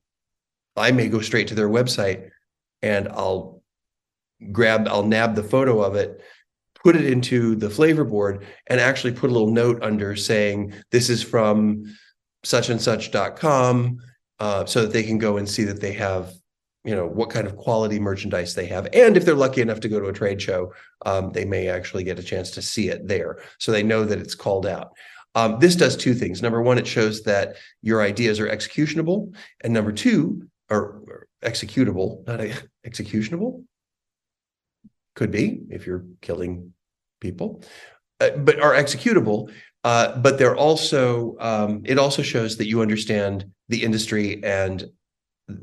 I 0.75 0.91
may 0.91 1.07
go 1.07 1.21
straight 1.21 1.47
to 1.47 1.55
their 1.55 1.69
website 1.69 2.29
and 2.81 3.07
I'll 3.07 3.56
grab, 4.51 4.87
I'll 4.87 5.05
nab 5.05 5.35
the 5.35 5.43
photo 5.43 5.81
of 5.81 5.95
it, 5.95 6.21
put 6.83 6.95
it 6.95 7.05
into 7.05 7.55
the 7.55 7.69
flavor 7.69 8.03
board, 8.03 8.45
and 8.67 8.79
actually 8.79 9.13
put 9.13 9.29
a 9.29 9.33
little 9.33 9.51
note 9.51 9.81
under 9.83 10.15
saying 10.15 10.73
this 10.91 11.09
is 11.09 11.23
from 11.23 11.83
such 12.43 12.69
and 12.69 12.81
such.com 12.81 13.97
uh, 14.39 14.65
so 14.65 14.83
that 14.83 14.93
they 14.93 15.03
can 15.03 15.17
go 15.17 15.37
and 15.37 15.49
see 15.49 15.63
that 15.63 15.81
they 15.81 15.93
have 15.93 16.33
you 16.83 16.95
know 16.95 17.05
what 17.05 17.29
kind 17.29 17.45
of 17.45 17.57
quality 17.57 17.99
merchandise 17.99 18.55
they 18.55 18.65
have. 18.67 18.87
And 18.93 19.17
if 19.17 19.25
they're 19.25 19.35
lucky 19.35 19.61
enough 19.61 19.81
to 19.81 19.89
go 19.89 19.99
to 19.99 20.07
a 20.07 20.13
trade 20.13 20.41
show 20.41 20.73
um, 21.05 21.31
they 21.33 21.43
may 21.43 21.67
actually 21.67 22.05
get 22.05 22.19
a 22.19 22.23
chance 22.23 22.51
to 22.51 22.61
see 22.61 22.87
it 22.87 23.07
there 23.07 23.39
so 23.59 23.71
they 23.71 23.83
know 23.83 24.05
that 24.05 24.19
it's 24.19 24.35
called 24.35 24.65
out. 24.65 24.91
Um, 25.35 25.59
this 25.59 25.75
does 25.75 25.97
two 25.97 26.13
things. 26.13 26.41
Number 26.41 26.61
one 26.61 26.77
it 26.77 26.87
shows 26.87 27.23
that 27.23 27.55
your 27.81 28.01
ideas 28.01 28.39
are 28.39 28.47
executionable 28.47 29.33
and 29.61 29.73
number 29.73 29.91
two 29.91 30.47
or 30.69 31.27
executable 31.43 32.25
not 32.25 32.39
a, 32.39 32.53
executionable 32.85 33.65
could 35.17 35.31
be 35.31 35.59
if 35.69 35.85
you're 35.85 36.05
killing 36.21 36.73
people 37.19 37.61
uh, 38.19 38.29
but 38.37 38.59
are 38.59 38.73
executable. 38.73 39.51
Uh, 39.83 40.17
but 40.17 40.37
they're 40.37 40.55
also 40.55 41.35
um, 41.39 41.81
it 41.85 41.97
also 41.97 42.21
shows 42.21 42.57
that 42.57 42.67
you 42.67 42.81
understand 42.81 43.45
the 43.69 43.83
industry 43.83 44.43
and 44.43 44.85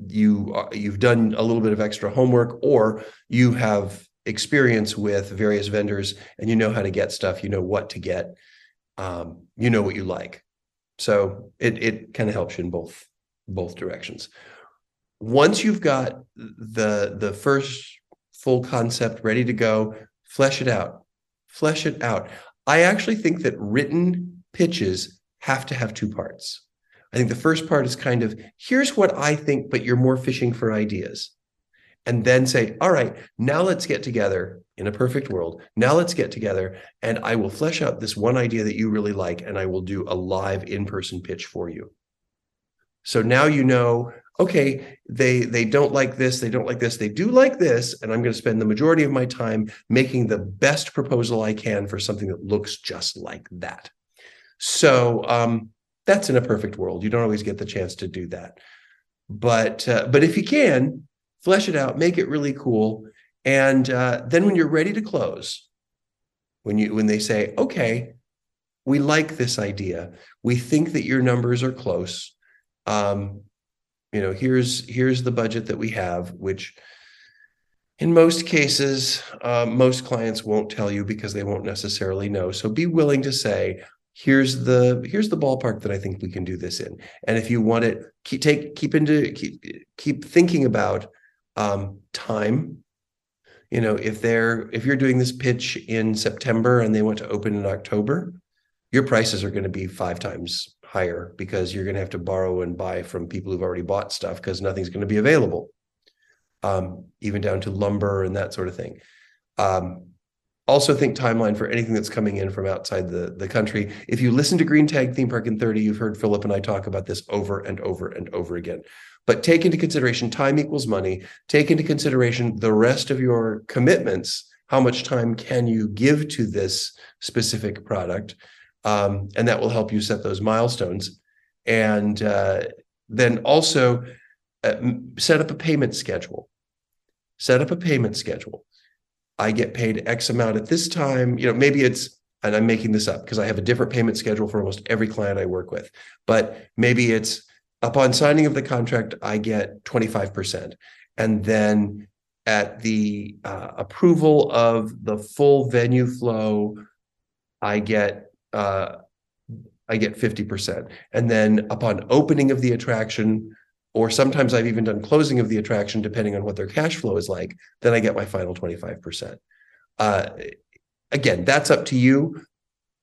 you 0.06 0.54
you've 0.72 0.98
done 0.98 1.34
a 1.36 1.42
little 1.42 1.60
bit 1.60 1.72
of 1.72 1.80
extra 1.80 2.10
homework 2.10 2.58
or 2.62 3.04
you 3.28 3.52
have 3.52 4.06
experience 4.24 4.96
with 4.96 5.30
various 5.30 5.66
vendors 5.66 6.14
and 6.38 6.48
you 6.48 6.56
know 6.56 6.72
how 6.72 6.80
to 6.80 6.90
get 6.90 7.12
stuff 7.12 7.42
you 7.42 7.50
know 7.50 7.60
what 7.60 7.90
to 7.90 7.98
get 7.98 8.34
um, 8.96 9.42
you 9.56 9.68
know 9.68 9.82
what 9.82 9.94
you 9.94 10.04
like. 10.04 10.42
So 10.98 11.50
it 11.58 11.82
it 11.82 12.14
kind 12.14 12.28
of 12.28 12.34
helps 12.34 12.56
you 12.56 12.64
in 12.64 12.70
both 12.70 13.04
both 13.46 13.74
directions. 13.74 14.30
Once 15.20 15.62
you've 15.64 15.80
got 15.80 16.22
the 16.36 17.16
the 17.18 17.32
first 17.32 17.93
full 18.44 18.62
concept 18.62 19.24
ready 19.24 19.44
to 19.44 19.52
go 19.52 19.94
flesh 20.24 20.60
it 20.60 20.68
out 20.68 21.02
flesh 21.48 21.86
it 21.86 22.02
out 22.02 22.28
i 22.66 22.82
actually 22.82 23.16
think 23.16 23.42
that 23.42 23.58
written 23.58 24.44
pitches 24.52 25.20
have 25.40 25.66
to 25.66 25.74
have 25.74 25.94
two 25.94 26.08
parts 26.08 26.64
I 27.14 27.16
think 27.16 27.28
the 27.28 27.36
first 27.36 27.68
part 27.68 27.86
is 27.86 27.94
kind 27.94 28.24
of 28.24 28.36
here's 28.58 28.96
what 28.96 29.16
I 29.16 29.36
think, 29.36 29.70
but 29.70 29.84
you're 29.84 29.94
more 29.94 30.16
fishing 30.16 30.52
for 30.52 30.72
ideas. 30.72 31.30
And 32.06 32.24
then 32.24 32.44
say, 32.44 32.76
all 32.80 32.90
right, 32.90 33.14
now 33.38 33.62
let's 33.62 33.86
get 33.86 34.02
together 34.02 34.62
in 34.76 34.88
a 34.88 34.92
perfect 34.92 35.30
world. 35.30 35.62
Now 35.76 35.94
let's 35.94 36.12
get 36.12 36.32
together 36.32 36.78
and 37.02 37.20
I 37.20 37.36
will 37.36 37.50
flesh 37.50 37.82
out 37.82 38.00
this 38.00 38.16
one 38.16 38.36
idea 38.36 38.64
that 38.64 38.76
you 38.76 38.90
really 38.90 39.12
like 39.12 39.42
and 39.42 39.56
I 39.56 39.66
will 39.66 39.82
do 39.82 40.04
a 40.08 40.14
live 40.14 40.64
in-person 40.64 41.22
pitch 41.22 41.46
for 41.46 41.68
you. 41.68 41.92
So 43.04 43.22
now 43.22 43.44
you 43.44 43.62
know, 43.62 44.12
okay, 44.40 44.98
they 45.08 45.40
they 45.40 45.64
don't 45.64 45.92
like 45.92 46.16
this, 46.16 46.40
they 46.40 46.50
don't 46.50 46.66
like 46.66 46.80
this, 46.80 46.96
they 46.96 47.08
do 47.08 47.30
like 47.30 47.58
this, 47.58 48.00
and 48.02 48.12
I'm 48.12 48.22
going 48.22 48.32
to 48.32 48.38
spend 48.38 48.60
the 48.60 48.66
majority 48.66 49.04
of 49.04 49.12
my 49.12 49.26
time 49.26 49.70
making 49.88 50.26
the 50.26 50.38
best 50.38 50.92
proposal 50.92 51.42
I 51.42 51.54
can 51.54 51.86
for 51.86 51.98
something 51.98 52.28
that 52.28 52.44
looks 52.44 52.78
just 52.78 53.16
like 53.16 53.48
that. 53.52 53.90
So 54.58 55.24
um, 55.28 55.70
that's 56.06 56.30
in 56.30 56.36
a 56.36 56.42
perfect 56.42 56.78
world. 56.78 57.02
You 57.02 57.10
don't 57.10 57.22
always 57.22 57.42
get 57.42 57.58
the 57.58 57.64
chance 57.64 57.94
to 57.96 58.08
do 58.08 58.26
that. 58.28 58.58
But 59.28 59.88
uh, 59.88 60.08
but 60.10 60.24
if 60.24 60.36
you 60.36 60.44
can, 60.44 61.06
flesh 61.42 61.68
it 61.68 61.76
out, 61.76 61.98
make 61.98 62.18
it 62.18 62.28
really 62.28 62.52
cool. 62.52 63.06
And 63.44 63.88
uh, 63.88 64.22
then 64.26 64.46
when 64.46 64.56
you're 64.56 64.68
ready 64.68 64.92
to 64.94 65.02
close, 65.02 65.68
when 66.62 66.78
you 66.78 66.94
when 66.94 67.06
they 67.06 67.18
say, 67.18 67.54
okay, 67.56 68.14
we 68.84 68.98
like 68.98 69.36
this 69.36 69.58
idea, 69.58 70.12
we 70.42 70.56
think 70.56 70.92
that 70.92 71.04
your 71.04 71.22
numbers 71.22 71.62
are 71.62 71.72
close. 71.72 72.34
Um, 72.86 73.42
you 74.14 74.20
know, 74.20 74.32
here's 74.32 74.88
here's 74.88 75.24
the 75.24 75.32
budget 75.32 75.66
that 75.66 75.76
we 75.76 75.90
have, 75.90 76.30
which 76.34 76.74
in 77.98 78.14
most 78.14 78.46
cases, 78.46 79.22
uh, 79.42 79.66
most 79.68 80.04
clients 80.04 80.44
won't 80.44 80.70
tell 80.70 80.88
you 80.90 81.04
because 81.04 81.32
they 81.32 81.42
won't 81.42 81.64
necessarily 81.64 82.28
know. 82.28 82.52
So 82.52 82.68
be 82.68 82.86
willing 82.86 83.22
to 83.22 83.32
say, 83.32 83.82
here's 84.12 84.64
the 84.64 85.04
here's 85.10 85.28
the 85.28 85.36
ballpark 85.36 85.80
that 85.82 85.90
I 85.90 85.98
think 85.98 86.22
we 86.22 86.30
can 86.30 86.44
do 86.44 86.56
this 86.56 86.78
in. 86.78 86.96
And 87.26 87.36
if 87.36 87.50
you 87.50 87.60
want 87.60 87.84
it, 87.84 88.04
keep 88.24 88.40
take 88.40 88.76
keep 88.76 88.94
into 88.94 89.32
keep 89.32 89.60
keep 89.98 90.24
thinking 90.24 90.64
about 90.64 91.08
um, 91.56 91.98
time. 92.12 92.84
You 93.72 93.80
know, 93.80 93.96
if 93.96 94.22
they're 94.22 94.70
if 94.72 94.86
you're 94.86 94.94
doing 94.94 95.18
this 95.18 95.32
pitch 95.32 95.76
in 95.88 96.14
September 96.14 96.80
and 96.80 96.94
they 96.94 97.02
want 97.02 97.18
to 97.18 97.28
open 97.28 97.56
in 97.56 97.66
October, 97.66 98.32
your 98.92 99.02
prices 99.02 99.42
are 99.42 99.50
going 99.50 99.64
to 99.64 99.68
be 99.68 99.88
five 99.88 100.20
times 100.20 100.76
higher 100.94 101.34
because 101.36 101.74
you're 101.74 101.82
going 101.82 101.94
to 101.94 102.00
have 102.00 102.10
to 102.10 102.18
borrow 102.20 102.62
and 102.62 102.78
buy 102.78 103.02
from 103.02 103.26
people 103.26 103.50
who've 103.50 103.64
already 103.64 103.82
bought 103.82 104.12
stuff 104.12 104.36
because 104.36 104.62
nothing's 104.62 104.88
going 104.88 105.00
to 105.00 105.06
be 105.08 105.16
available, 105.16 105.68
um, 106.62 107.06
even 107.20 107.42
down 107.42 107.60
to 107.60 107.68
lumber 107.68 108.22
and 108.22 108.36
that 108.36 108.54
sort 108.54 108.68
of 108.68 108.76
thing. 108.76 109.00
Um, 109.58 110.06
also 110.68 110.94
think 110.94 111.16
timeline 111.16 111.56
for 111.56 111.66
anything 111.66 111.94
that's 111.94 112.08
coming 112.08 112.36
in 112.36 112.48
from 112.48 112.66
outside 112.66 113.10
the, 113.10 113.34
the 113.36 113.48
country. 113.48 113.92
If 114.06 114.20
you 114.20 114.30
listen 114.30 114.56
to 114.58 114.64
Green 114.64 114.86
Tag 114.86 115.14
Theme 115.16 115.28
Park 115.28 115.48
in 115.48 115.58
30, 115.58 115.80
you've 115.80 115.98
heard 115.98 116.16
Philip 116.16 116.44
and 116.44 116.52
I 116.52 116.60
talk 116.60 116.86
about 116.86 117.06
this 117.06 117.24
over 117.28 117.58
and 117.60 117.80
over 117.80 118.08
and 118.08 118.32
over 118.32 118.54
again. 118.54 118.82
But 119.26 119.42
take 119.42 119.64
into 119.64 119.76
consideration 119.76 120.30
time 120.30 120.60
equals 120.60 120.86
money. 120.86 121.24
Take 121.48 121.72
into 121.72 121.82
consideration 121.82 122.60
the 122.60 122.72
rest 122.72 123.10
of 123.10 123.18
your 123.18 123.64
commitments. 123.66 124.48
How 124.68 124.78
much 124.78 125.02
time 125.02 125.34
can 125.34 125.66
you 125.66 125.88
give 125.88 126.28
to 126.28 126.46
this 126.46 126.96
specific 127.20 127.84
product? 127.84 128.36
Um, 128.84 129.28
and 129.36 129.48
that 129.48 129.60
will 129.60 129.70
help 129.70 129.92
you 129.92 130.00
set 130.00 130.22
those 130.22 130.40
milestones. 130.40 131.20
And 131.66 132.20
uh, 132.22 132.64
then 133.08 133.38
also 133.38 134.04
uh, 134.62 134.76
set 135.18 135.40
up 135.40 135.50
a 135.50 135.54
payment 135.54 135.94
schedule. 135.94 136.48
Set 137.38 137.60
up 137.60 137.70
a 137.70 137.76
payment 137.76 138.16
schedule. 138.16 138.64
I 139.38 139.52
get 139.52 139.74
paid 139.74 140.06
X 140.06 140.30
amount 140.30 140.56
at 140.56 140.66
this 140.66 140.88
time. 140.88 141.38
You 141.38 141.46
know, 141.46 141.54
maybe 141.54 141.82
it's, 141.82 142.20
and 142.42 142.54
I'm 142.54 142.66
making 142.66 142.92
this 142.92 143.08
up 143.08 143.24
because 143.24 143.38
I 143.38 143.46
have 143.46 143.58
a 143.58 143.62
different 143.62 143.92
payment 143.92 144.16
schedule 144.16 144.48
for 144.48 144.58
almost 144.58 144.82
every 144.86 145.08
client 145.08 145.38
I 145.38 145.46
work 145.46 145.70
with, 145.70 145.90
but 146.26 146.68
maybe 146.76 147.12
it's 147.12 147.42
upon 147.82 148.12
signing 148.12 148.46
of 148.46 148.54
the 148.54 148.62
contract, 148.62 149.14
I 149.22 149.38
get 149.38 149.82
25%. 149.84 150.74
And 151.16 151.44
then 151.44 152.08
at 152.46 152.80
the 152.80 153.36
uh, 153.44 153.68
approval 153.78 154.50
of 154.50 155.04
the 155.04 155.18
full 155.18 155.70
venue 155.70 156.06
flow, 156.06 156.76
I 157.62 157.78
get 157.78 158.26
uh, 158.54 158.98
I 159.88 159.96
get 159.96 160.18
50%. 160.18 160.88
And 161.12 161.30
then 161.30 161.66
upon 161.70 162.06
opening 162.08 162.50
of 162.50 162.60
the 162.60 162.72
attraction, 162.72 163.54
or 163.92 164.10
sometimes 164.10 164.54
I've 164.54 164.66
even 164.66 164.84
done 164.84 165.02
closing 165.02 165.40
of 165.40 165.48
the 165.48 165.58
attraction, 165.58 166.00
depending 166.00 166.34
on 166.34 166.44
what 166.44 166.56
their 166.56 166.66
cash 166.66 166.96
flow 166.96 167.16
is 167.16 167.28
like, 167.28 167.56
then 167.82 167.92
I 167.92 168.00
get 168.00 168.16
my 168.16 168.24
final 168.24 168.54
25%. 168.54 169.36
Uh, 169.98 170.26
again, 171.12 171.44
that's 171.44 171.70
up 171.70 171.84
to 171.86 171.98
you, 171.98 172.44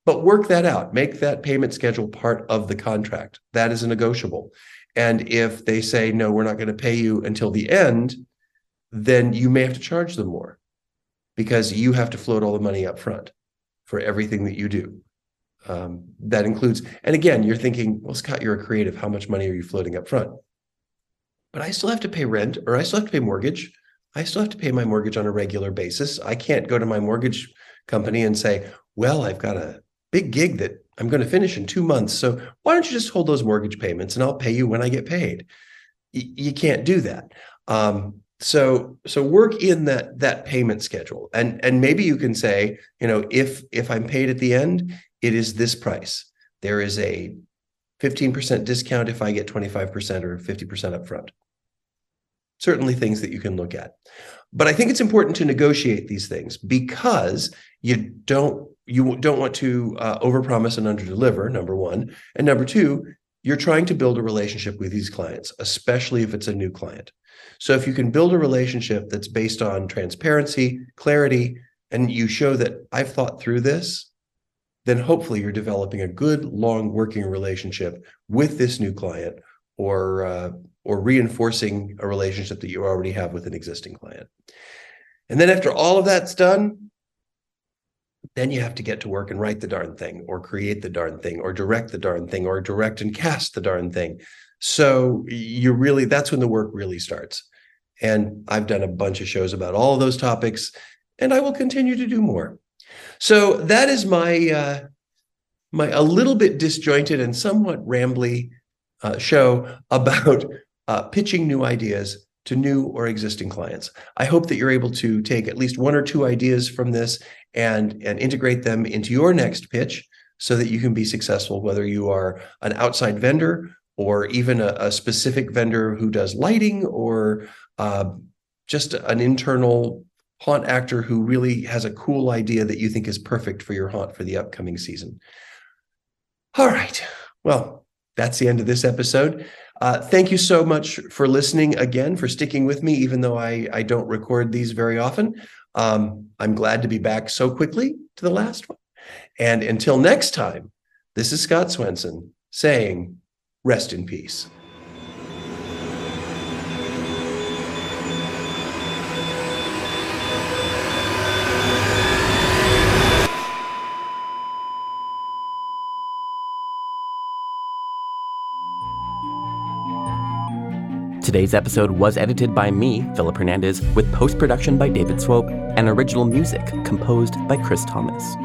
but 0.05 0.23
work 0.23 0.47
that 0.47 0.65
out. 0.65 0.93
Make 0.93 1.19
that 1.19 1.43
payment 1.43 1.73
schedule 1.73 2.07
part 2.07 2.45
of 2.49 2.67
the 2.67 2.75
contract. 2.75 3.39
That 3.53 3.71
is 3.71 3.83
a 3.83 3.87
negotiable. 3.87 4.49
And 4.95 5.29
if 5.29 5.63
they 5.63 5.81
say, 5.81 6.11
no, 6.11 6.31
we're 6.31 6.43
not 6.43 6.57
going 6.57 6.67
to 6.67 6.73
pay 6.73 6.95
you 6.95 7.23
until 7.23 7.51
the 7.51 7.69
end, 7.69 8.15
then 8.91 9.31
you 9.33 9.49
may 9.49 9.61
have 9.61 9.73
to 9.73 9.79
charge 9.79 10.15
them 10.15 10.27
more 10.27 10.59
because 11.37 11.71
you 11.71 11.93
have 11.93 12.09
to 12.09 12.17
float 12.17 12.43
all 12.43 12.53
the 12.53 12.59
money 12.59 12.85
up 12.85 12.99
front 12.99 13.31
for 13.85 13.99
everything 13.99 14.45
that 14.45 14.57
you 14.57 14.67
do. 14.67 15.01
Um, 15.67 16.05
that 16.21 16.45
includes, 16.45 16.81
and 17.03 17.13
again, 17.15 17.43
you're 17.43 17.55
thinking, 17.55 18.01
well, 18.01 18.15
Scott, 18.15 18.41
you're 18.41 18.59
a 18.59 18.63
creative. 18.63 18.95
How 18.97 19.07
much 19.07 19.29
money 19.29 19.47
are 19.47 19.53
you 19.53 19.63
floating 19.63 19.95
up 19.95 20.07
front? 20.07 20.31
but 21.53 21.61
I 21.61 21.71
still 21.71 21.89
have 21.89 21.99
to 22.01 22.09
pay 22.09 22.25
rent 22.25 22.57
or 22.65 22.75
I 22.75 22.83
still 22.83 22.99
have 22.99 23.07
to 23.07 23.11
pay 23.11 23.19
mortgage. 23.19 23.71
I 24.15 24.23
still 24.23 24.41
have 24.41 24.51
to 24.51 24.57
pay 24.57 24.71
my 24.71 24.85
mortgage 24.85 25.17
on 25.17 25.25
a 25.25 25.31
regular 25.31 25.71
basis. 25.71 26.19
I 26.19 26.35
can't 26.35 26.67
go 26.67 26.77
to 26.77 26.85
my 26.85 26.99
mortgage 26.99 27.53
company 27.87 28.23
and 28.23 28.37
say, 28.37 28.69
well, 28.95 29.23
I've 29.23 29.39
got 29.39 29.57
a 29.57 29.81
big 30.11 30.31
gig 30.31 30.57
that 30.57 30.85
I'm 30.97 31.07
going 31.07 31.21
to 31.21 31.27
finish 31.27 31.57
in 31.57 31.65
two 31.65 31.83
months. 31.83 32.13
So 32.13 32.41
why 32.63 32.73
don't 32.73 32.85
you 32.85 32.91
just 32.91 33.11
hold 33.11 33.27
those 33.27 33.43
mortgage 33.43 33.79
payments 33.79 34.15
and 34.15 34.23
I'll 34.23 34.35
pay 34.35 34.51
you 34.51 34.67
when 34.67 34.81
I 34.81 34.89
get 34.89 35.05
paid? 35.05 35.45
Y- 36.13 36.31
you 36.35 36.53
can't 36.53 36.83
do 36.83 37.01
that. 37.01 37.33
Um, 37.67 38.15
so 38.39 38.97
so 39.05 39.21
work 39.21 39.61
in 39.61 39.85
that 39.85 40.17
that 40.17 40.45
payment 40.45 40.81
schedule 40.81 41.29
and 41.31 41.63
and 41.63 41.79
maybe 41.79 42.03
you 42.03 42.17
can 42.17 42.33
say 42.33 42.79
you 42.99 43.07
know 43.07 43.23
if 43.29 43.61
if 43.71 43.91
i'm 43.91 44.07
paid 44.07 44.31
at 44.31 44.39
the 44.39 44.51
end 44.51 44.91
it 45.21 45.33
is 45.33 45.53
this 45.53 45.75
price 45.75 46.31
there 46.61 46.79
is 46.79 46.99
a 46.99 47.35
15% 48.01 48.65
discount 48.65 49.09
if 49.09 49.21
I 49.21 49.31
get 49.31 49.47
25% 49.47 50.23
or 50.23 50.37
50% 50.37 50.47
upfront. 50.47 51.29
Certainly 52.59 52.95
things 52.95 53.21
that 53.21 53.31
you 53.31 53.39
can 53.39 53.55
look 53.55 53.73
at. 53.73 53.95
But 54.53 54.67
I 54.67 54.73
think 54.73 54.91
it's 54.91 55.01
important 55.01 55.35
to 55.37 55.45
negotiate 55.45 56.07
these 56.07 56.27
things 56.27 56.57
because 56.57 57.53
you 57.81 57.95
don't 58.25 58.69
you 58.85 59.15
don't 59.17 59.39
want 59.39 59.53
to 59.55 59.95
uh, 59.99 60.19
overpromise 60.19 60.77
and 60.77 60.85
underdeliver. 60.85 61.49
Number 61.49 61.75
one, 61.75 62.13
and 62.35 62.45
number 62.45 62.65
two, 62.65 63.05
you're 63.43 63.55
trying 63.55 63.85
to 63.85 63.93
build 63.93 64.17
a 64.17 64.23
relationship 64.23 64.79
with 64.79 64.91
these 64.91 65.09
clients, 65.09 65.53
especially 65.59 66.23
if 66.23 66.33
it's 66.33 66.47
a 66.47 66.53
new 66.53 66.69
client. 66.69 67.11
So 67.59 67.73
if 67.73 67.87
you 67.87 67.93
can 67.93 68.11
build 68.11 68.33
a 68.33 68.37
relationship 68.37 69.09
that's 69.09 69.29
based 69.29 69.61
on 69.61 69.87
transparency, 69.87 70.81
clarity, 70.97 71.57
and 71.89 72.11
you 72.11 72.27
show 72.27 72.55
that 72.57 72.85
I've 72.91 73.13
thought 73.13 73.39
through 73.39 73.61
this, 73.61 74.10
then 74.85 74.97
hopefully 74.97 75.41
you're 75.41 75.51
developing 75.51 76.01
a 76.01 76.07
good 76.07 76.45
long 76.45 76.91
working 76.91 77.25
relationship 77.25 78.03
with 78.27 78.57
this 78.57 78.79
new 78.79 78.93
client 78.93 79.39
or 79.77 80.25
uh, 80.25 80.51
or 80.83 81.01
reinforcing 81.01 81.97
a 81.99 82.07
relationship 82.07 82.59
that 82.59 82.69
you 82.69 82.83
already 82.83 83.11
have 83.11 83.33
with 83.33 83.45
an 83.45 83.53
existing 83.53 83.93
client. 83.93 84.27
And 85.29 85.39
then 85.39 85.49
after 85.49 85.71
all 85.71 85.97
of 85.97 86.05
that's 86.05 86.35
done, 86.35 86.89
then 88.35 88.51
you 88.51 88.61
have 88.61 88.75
to 88.75 88.83
get 88.83 89.01
to 89.01 89.09
work 89.09 89.29
and 89.29 89.39
write 89.39 89.59
the 89.59 89.67
darn 89.67 89.95
thing 89.95 90.25
or 90.27 90.39
create 90.39 90.81
the 90.81 90.89
darn 90.89 91.19
thing 91.19 91.39
or 91.39 91.53
direct 91.53 91.91
the 91.91 91.97
darn 91.97 92.27
thing 92.27 92.45
or 92.47 92.61
direct 92.61 93.01
and 93.01 93.13
cast 93.15 93.53
the 93.53 93.61
darn 93.61 93.91
thing. 93.91 94.19
So 94.59 95.25
you 95.27 95.73
really 95.73 96.05
that's 96.05 96.31
when 96.31 96.39
the 96.39 96.47
work 96.47 96.71
really 96.73 96.99
starts. 96.99 97.43
And 98.01 98.43
I've 98.47 98.67
done 98.67 98.83
a 98.83 98.87
bunch 98.87 99.21
of 99.21 99.27
shows 99.27 99.53
about 99.53 99.75
all 99.75 99.93
of 99.93 99.99
those 99.99 100.17
topics 100.17 100.71
and 101.19 101.33
I 101.33 101.39
will 101.39 101.53
continue 101.53 101.95
to 101.95 102.07
do 102.07 102.21
more. 102.21 102.57
So 103.19 103.57
that 103.57 103.89
is 103.89 104.05
my 104.05 104.49
uh, 104.49 104.79
my 105.71 105.89
a 105.89 106.01
little 106.01 106.35
bit 106.35 106.57
disjointed 106.57 107.19
and 107.19 107.35
somewhat 107.35 107.85
rambly 107.85 108.49
uh, 109.03 109.17
show 109.17 109.77
about 109.89 110.45
uh, 110.87 111.03
pitching 111.03 111.47
new 111.47 111.63
ideas 111.63 112.25
to 112.45 112.55
new 112.55 112.85
or 112.85 113.07
existing 113.07 113.49
clients. 113.49 113.91
I 114.17 114.25
hope 114.25 114.47
that 114.47 114.55
you're 114.55 114.71
able 114.71 114.91
to 114.91 115.21
take 115.21 115.47
at 115.47 115.57
least 115.57 115.77
one 115.77 115.95
or 115.95 116.01
two 116.01 116.25
ideas 116.25 116.69
from 116.69 116.91
this 116.91 117.21
and 117.53 118.01
and 118.03 118.19
integrate 118.19 118.63
them 118.63 118.85
into 118.85 119.11
your 119.11 119.33
next 119.33 119.69
pitch 119.69 120.07
so 120.37 120.55
that 120.57 120.69
you 120.69 120.79
can 120.79 120.93
be 120.93 121.05
successful 121.05 121.61
whether 121.61 121.85
you 121.85 122.09
are 122.09 122.41
an 122.61 122.73
outside 122.73 123.19
vendor 123.19 123.69
or 123.97 124.25
even 124.27 124.59
a, 124.59 124.73
a 124.79 124.91
specific 124.91 125.51
vendor 125.51 125.95
who 125.95 126.09
does 126.09 126.33
lighting 126.33 126.85
or 126.85 127.47
uh, 127.77 128.05
just 128.67 128.93
an 128.93 129.19
internal 129.19 130.03
haunt 130.41 130.65
actor 130.65 131.03
who 131.03 131.21
really 131.21 131.61
has 131.61 131.85
a 131.85 131.91
cool 131.91 132.31
idea 132.31 132.65
that 132.65 132.79
you 132.79 132.89
think 132.89 133.07
is 133.07 133.19
perfect 133.19 133.61
for 133.61 133.73
your 133.73 133.87
haunt 133.87 134.15
for 134.15 134.23
the 134.23 134.37
upcoming 134.37 134.75
season. 134.75 135.19
All 136.57 136.67
right. 136.67 137.03
Well, 137.43 137.85
that's 138.17 138.39
the 138.39 138.47
end 138.47 138.59
of 138.59 138.65
this 138.65 138.83
episode. 138.83 139.45
Uh, 139.79 140.01
thank 140.01 140.31
you 140.31 140.39
so 140.39 140.65
much 140.65 140.99
for 141.11 141.27
listening 141.27 141.77
again, 141.77 142.15
for 142.15 142.27
sticking 142.27 142.65
with 142.65 142.81
me, 142.81 142.93
even 142.95 143.21
though 143.21 143.37
I, 143.37 143.67
I 143.71 143.83
don't 143.83 144.07
record 144.07 144.51
these 144.51 144.71
very 144.71 144.97
often. 144.97 145.39
Um, 145.75 146.29
I'm 146.39 146.55
glad 146.55 146.81
to 146.81 146.87
be 146.87 146.97
back 146.97 147.29
so 147.29 147.51
quickly 147.51 147.95
to 148.17 148.25
the 148.25 148.31
last 148.31 148.67
one. 148.67 148.79
And 149.37 149.61
until 149.61 149.99
next 149.99 150.33
time, 150.33 150.71
this 151.15 151.31
is 151.31 151.41
Scott 151.41 151.71
Swenson 151.71 152.33
saying, 152.49 153.17
rest 153.63 153.93
in 153.93 154.07
peace. 154.07 154.49
Today's 171.31 171.53
episode 171.53 171.91
was 171.91 172.17
edited 172.17 172.53
by 172.53 172.71
me, 172.71 173.09
Philip 173.15 173.37
Hernandez, 173.37 173.79
with 173.95 174.11
post 174.11 174.37
production 174.37 174.77
by 174.77 174.89
David 174.89 175.21
Swope 175.21 175.47
and 175.47 175.87
original 175.87 176.25
music 176.25 176.65
composed 176.83 177.35
by 177.47 177.55
Chris 177.55 177.85
Thomas. 177.85 178.35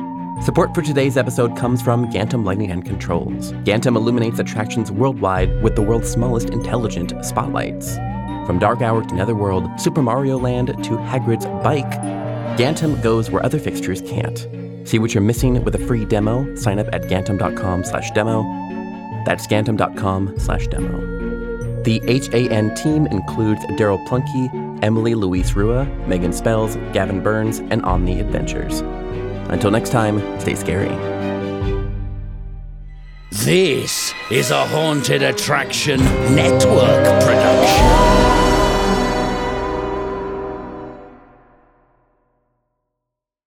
Support 0.46 0.72
for 0.72 0.82
today's 0.82 1.16
episode 1.16 1.56
comes 1.56 1.82
from 1.82 2.08
Gantom 2.12 2.44
Lighting 2.44 2.70
and 2.70 2.84
Controls. 2.84 3.50
Gantom 3.64 3.96
illuminates 3.96 4.38
attractions 4.38 4.92
worldwide 4.92 5.64
with 5.64 5.74
the 5.74 5.82
world's 5.82 6.08
smallest 6.08 6.50
intelligent 6.50 7.12
spotlights. 7.26 7.96
From 8.46 8.60
Dark 8.60 8.82
Hour 8.82 9.04
to 9.04 9.14
Netherworld, 9.16 9.68
Super 9.80 10.00
Mario 10.00 10.38
Land 10.38 10.68
to 10.68 10.90
Hagrid's 10.96 11.46
Bike, 11.64 11.90
Gantom 12.56 13.02
goes 13.02 13.32
where 13.32 13.44
other 13.44 13.58
fixtures 13.58 14.00
can't. 14.02 14.46
See 14.84 15.00
what 15.00 15.12
you're 15.12 15.24
missing 15.24 15.64
with 15.64 15.74
a 15.74 15.84
free 15.88 16.04
demo? 16.04 16.54
Sign 16.54 16.78
up 16.78 16.86
at 16.92 17.02
gantom.com 17.06 17.82
slash 17.82 18.12
demo. 18.12 18.44
That's 19.26 19.48
gantom.com 19.48 20.38
slash 20.38 20.68
demo. 20.68 21.15
The 21.86 22.00
HAN 22.00 22.74
team 22.74 23.06
includes 23.06 23.64
Daryl 23.78 24.04
Plunkey, 24.08 24.50
Emily 24.82 25.14
Louise 25.14 25.54
Rua, 25.54 25.84
Megan 26.08 26.32
Spells, 26.32 26.74
Gavin 26.92 27.22
Burns, 27.22 27.60
and 27.70 27.80
Omni 27.84 28.18
Adventures. 28.18 28.80
Until 29.50 29.70
next 29.70 29.90
time, 29.90 30.18
stay 30.40 30.56
scary. 30.56 30.88
This 33.30 34.12
is 34.32 34.50
a 34.50 34.66
Haunted 34.66 35.22
Attraction 35.22 36.00
Network 36.34 37.04
production. 37.22 38.05